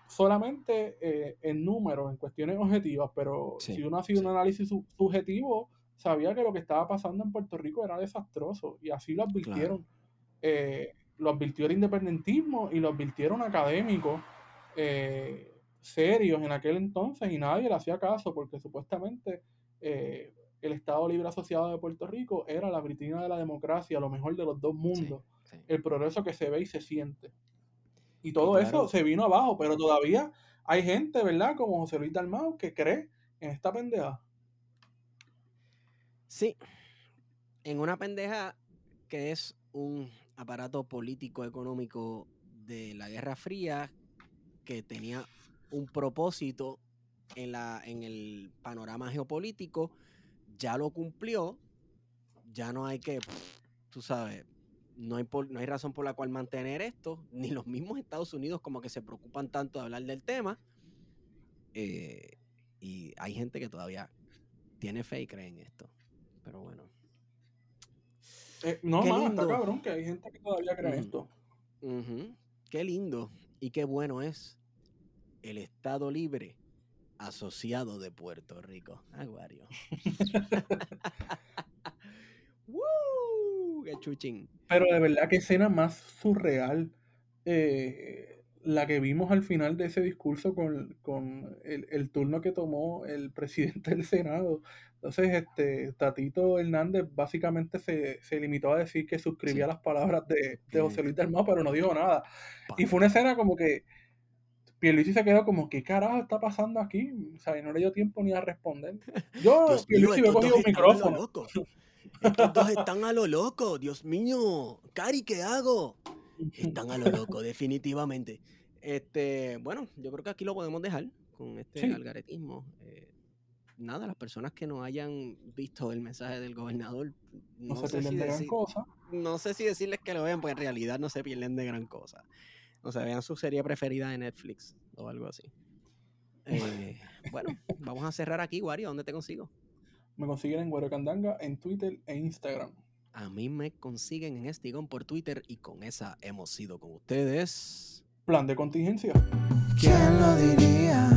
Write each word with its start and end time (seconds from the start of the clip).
solamente 0.07 0.97
en 1.47 1.65
números, 1.65 2.11
en 2.11 2.17
cuestiones 2.17 2.57
objetivas, 2.59 3.11
pero 3.15 3.57
si 3.59 3.83
uno 3.83 3.99
hacía 3.99 4.19
un 4.19 4.29
análisis 4.29 4.71
subjetivo, 4.97 5.69
sabía 5.97 6.35
que 6.35 6.43
lo 6.43 6.53
que 6.53 6.61
estaba 6.61 6.89
pasando 6.89 7.23
en 7.23 7.31
Puerto 7.31 7.59
Rico 7.59 7.85
era 7.85 7.99
desastroso 7.99 8.79
y 8.81 8.91
así 8.91 9.15
lo 9.15 9.25
advirtieron. 9.25 9.87
Eh, 10.41 10.95
lo 11.23 11.31
advirtió 11.31 11.67
el 11.67 11.73
independentismo 11.73 12.71
y 12.73 12.81
lo 12.81 12.91
advirtieron 12.91 13.43
académicos 13.43 14.21
serios 15.81 16.43
en 16.43 16.53
aquel 16.53 16.77
entonces 16.77 17.31
y 17.33 17.39
nadie 17.39 17.69
le 17.69 17.75
hacía 17.75 17.99
caso 17.99 18.33
porque 18.35 18.59
supuestamente 18.59 19.43
el 19.81 20.73
Estado 20.73 21.09
Libre 21.09 21.29
Asociado 21.29 21.71
de 21.71 21.79
Puerto 21.79 22.07
Rico 22.07 22.45
era 22.49 22.71
la 22.71 22.81
vitrina 22.81 23.23
de 23.23 23.29
la 23.29 23.39
democracia, 23.39 24.01
lo 24.01 24.09
mejor 24.09 24.37
de 24.37 24.45
los 24.45 24.61
dos 24.61 24.75
mundos 24.75 25.23
el 25.69 25.83
progreso 25.83 26.25
que 26.25 26.33
se 26.33 26.49
ve 26.49 26.63
y 26.63 26.67
se 26.67 26.81
siente. 26.81 27.33
Y 28.23 28.33
todo 28.33 28.59
eso 28.59 28.89
se 28.89 29.03
vino 29.03 29.25
abajo, 29.25 29.59
pero 29.59 29.77
todavía 29.77 30.33
hay 30.65 30.83
gente, 30.83 31.23
¿verdad? 31.23 31.57
Como 31.57 31.79
José 31.81 31.99
Luis 31.99 32.13
Dalmau, 32.13 32.57
que 32.57 32.73
cree 32.73 33.11
en 33.41 33.51
esta 33.51 33.73
pendeja. 33.73 34.23
Sí, 36.29 36.57
en 37.65 37.81
una 37.81 37.99
pendeja 37.99 38.57
que 39.09 39.33
es 39.33 39.59
un 39.73 40.11
aparato 40.43 40.85
político 40.85 41.45
económico 41.45 42.27
de 42.67 42.95
la 42.95 43.09
Guerra 43.09 43.37
Fría 43.37 43.91
que 44.65 44.83
tenía 44.83 45.27
un 45.71 45.87
propósito 45.87 46.79
en, 47.35 47.53
la, 47.53 47.83
en 47.85 48.03
el 48.03 48.53
panorama 48.63 49.11
geopolítico, 49.11 49.91
ya 50.59 50.77
lo 50.77 50.91
cumplió, 50.91 51.59
ya 52.53 52.73
no 52.73 52.87
hay 52.87 52.99
que, 52.99 53.19
tú 53.91 54.03
sabes, 54.03 54.45
no 54.97 55.17
hay, 55.17 55.27
no 55.49 55.61
hay 55.61 55.67
razón 55.67 55.93
por 55.93 56.05
la 56.05 56.15
cual 56.15 56.29
mantener 56.29 56.83
esto, 56.83 57.25
ni 57.33 57.51
los 57.51 57.67
mismos 57.67 57.99
Estados 57.99 58.35
Unidos 58.35 58.61
como 58.61 58.81
que 58.81 58.89
se 58.89 59.03
preocupan 59.03 59.49
tanto 59.49 59.79
de 59.79 59.85
hablar 59.87 60.05
del 60.05 60.23
tema. 60.23 60.59
Eh, 61.75 62.37
y 62.81 63.15
hay 63.17 63.33
gente 63.33 63.61
que 63.61 63.69
todavía 63.69 64.11
tiene 64.79 65.05
fe 65.05 65.23
y 65.23 65.27
cree 65.27 65.47
en 65.47 65.59
esto. 65.59 65.89
Pero 66.45 66.61
bueno. 66.61 66.83
Eh, 68.65 68.79
no, 68.83 69.03
más, 69.03 69.31
está 69.31 69.47
cabrón 69.47 69.81
que 69.81 69.91
hay 69.91 70.05
gente 70.05 70.31
que 70.31 70.39
todavía 70.39 70.77
cree 70.77 70.93
en 70.93 70.99
esto. 70.99 71.29
Qué 72.71 72.85
lindo 72.85 73.31
y 73.61 73.71
qué 73.71 73.85
bueno 73.85 74.23
es 74.23 74.59
el 75.43 75.59
Estado 75.59 76.11
Libre 76.11 76.57
asociado 77.19 77.99
de 77.99 78.11
Puerto 78.11 78.61
Rico. 78.63 79.03
Aguario. 79.13 79.67
Pero 84.69 84.87
de 84.87 85.01
verdad 85.01 85.29
que 85.29 85.37
escena 85.37 85.69
más 85.69 85.97
surreal 85.97 86.91
eh, 87.45 88.42
la 88.65 88.87
que 88.87 89.01
vimos 89.01 89.31
al 89.31 89.43
final 89.43 89.77
de 89.77 89.87
ese 89.87 90.01
discurso 90.01 90.55
con, 90.55 90.97
el, 91.65 92.11
turno 92.11 92.41
que 92.41 92.53
tomó 92.53 93.05
el 93.07 93.31
presidente 93.33 93.91
del 93.91 94.05
Senado. 94.05 94.63
Entonces, 94.95 95.31
este 95.31 95.93
Tatito 95.95 96.61
Hernández 96.61 97.07
básicamente 97.13 97.79
se, 97.81 98.41
limitó 98.41 98.73
a 98.73 98.79
decir 98.79 99.07
que 99.07 99.19
suscribía 99.19 99.67
las 99.67 99.81
palabras 99.81 100.23
de, 100.29 100.61
José 100.81 101.03
Luis 101.03 101.17
Dalmau, 101.17 101.45
pero 101.45 101.65
no 101.65 101.73
dijo 101.73 101.93
nada. 101.93 102.23
Y 102.79 102.87
fue 102.87 102.99
una 102.99 103.07
escena 103.07 103.35
como 103.35 103.57
que 103.57 103.85
Pierluisi 104.79 105.13
se 105.13 105.25
quedó 105.25 105.45
como, 105.45 105.69
¿qué 105.69 105.83
carajo 105.83 106.19
está 106.19 106.41
pasando 106.41 106.81
aquí? 106.81 107.13
O 107.35 107.39
sea, 107.39 107.61
no 107.63 107.73
le 107.73 107.81
dio 107.81 107.93
tiempo 107.93 108.23
ni 108.23 108.33
a 108.33 108.41
responder. 108.41 108.99
Yo, 109.43 109.77
Pierluisi 109.87 110.23
me 110.23 110.33
cogido 110.33 110.57
un 110.57 110.63
micrófono. 110.65 111.31
Estos 112.21 112.53
dos 112.53 112.71
están 112.71 113.05
a 113.05 113.13
lo 113.13 113.27
loco, 113.27 113.79
Dios 113.79 114.05
mío. 114.05 114.81
Cari, 114.93 115.23
¿qué 115.23 115.43
hago? 115.43 115.97
Están 116.53 116.91
a 116.91 116.99
lo 116.99 117.11
loco, 117.11 117.43
definitivamente. 117.43 118.41
Este, 118.81 119.59
bueno, 119.59 119.87
yo 119.97 120.11
creo 120.11 120.25
que 120.25 120.31
aquí 120.31 120.45
lo 120.45 120.55
podemos 120.55 120.83
dejar 120.83 121.07
con 121.31 121.59
este 121.59 121.93
algaretismo. 121.93 122.65
Eh, 122.83 123.09
nada, 123.79 124.07
las 124.07 124.17
personas 124.17 124.53
que 124.53 124.67
no 124.67 124.83
hayan 124.83 125.37
visto 125.55 125.93
el 125.93 126.01
mensaje 126.01 126.41
del 126.41 126.55
gobernador, 126.55 127.13
no, 127.59 127.77
se 127.77 127.99
pierden 127.99 128.19
de 128.19 128.27
gran 128.27 128.47
cosa. 128.47 128.87
No 129.13 129.39
sé 129.39 129.55
si 129.55 129.65
decirles 129.65 130.01
que 130.01 130.15
lo 130.15 130.23
vean, 130.23 130.41
porque 130.41 130.53
en 130.53 130.59
realidad 130.59 130.99
no 130.99 131.09
se 131.09 131.23
pierden 131.23 131.57
de 131.57 131.67
gran 131.67 131.87
cosa. 131.87 132.25
O 132.83 132.91
sea, 132.91 133.05
vean 133.05 133.23
su 133.23 133.37
serie 133.37 133.63
preferida 133.63 134.11
de 134.11 134.19
Netflix 134.19 134.77
o 134.97 135.09
algo 135.09 135.27
así. 135.27 135.45
Eh, 136.47 136.99
bueno, 137.31 137.57
vamos 137.79 138.05
a 138.05 138.11
cerrar 138.11 138.41
aquí, 138.41 138.61
Wario. 138.61 138.89
¿Dónde 138.89 139.05
te 139.05 139.13
consigo? 139.13 139.49
Me 140.17 140.27
consiguen 140.27 140.61
en 140.61 140.71
Güero 140.71 140.91
Candanga 140.91 141.37
en 141.41 141.57
Twitter 141.57 142.01
e 142.07 142.17
Instagram. 142.17 142.73
A 143.15 143.29
mí 143.29 143.51
me 143.51 143.73
consiguen 143.73 144.39
en 144.39 144.47
Estigón 144.47 144.89
por 144.89 145.05
Twitter 145.05 145.43
y 145.47 145.57
con 145.57 145.83
esa 145.83 146.17
hemos 146.23 146.49
sido 146.51 146.79
con 146.79 146.93
ustedes. 146.93 148.03
Plan 148.25 148.47
de 148.47 148.57
contingencia. 148.57 149.13
¿Quién 149.79 150.21
lo 150.21 150.37
diría? 150.37 151.11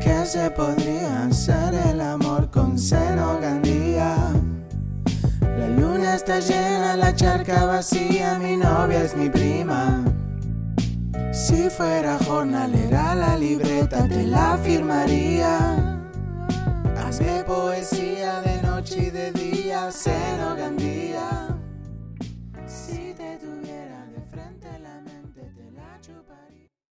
Que 0.00 0.24
se 0.24 0.50
podría 0.52 1.24
hacer 1.24 1.74
el 1.90 2.00
amor 2.00 2.50
con 2.50 2.78
seno 2.78 3.40
gandía. 3.40 4.32
La 5.40 5.68
luna 5.68 6.14
está 6.14 6.38
llena, 6.38 6.96
la 6.96 7.14
charca 7.14 7.64
vacía, 7.64 8.38
mi 8.38 8.56
novia 8.56 9.02
es 9.02 9.16
mi 9.16 9.28
prima. 9.28 10.04
Si 11.32 11.68
fuera 11.70 12.18
jornalera 12.24 13.16
la 13.16 13.36
libreta 13.36 14.08
te 14.08 14.26
la 14.26 14.56
firmaría. 14.58 15.95
Hazme 17.16 17.44
poesía 17.44 18.42
de 18.42 18.60
noche 18.60 19.04
y 19.04 19.10
de 19.10 19.32
día, 19.32 19.90
Seno 19.90 20.54
Gandía. 20.54 21.48
Si 22.66 23.14
te 23.16 23.38
tuviera 23.38 23.65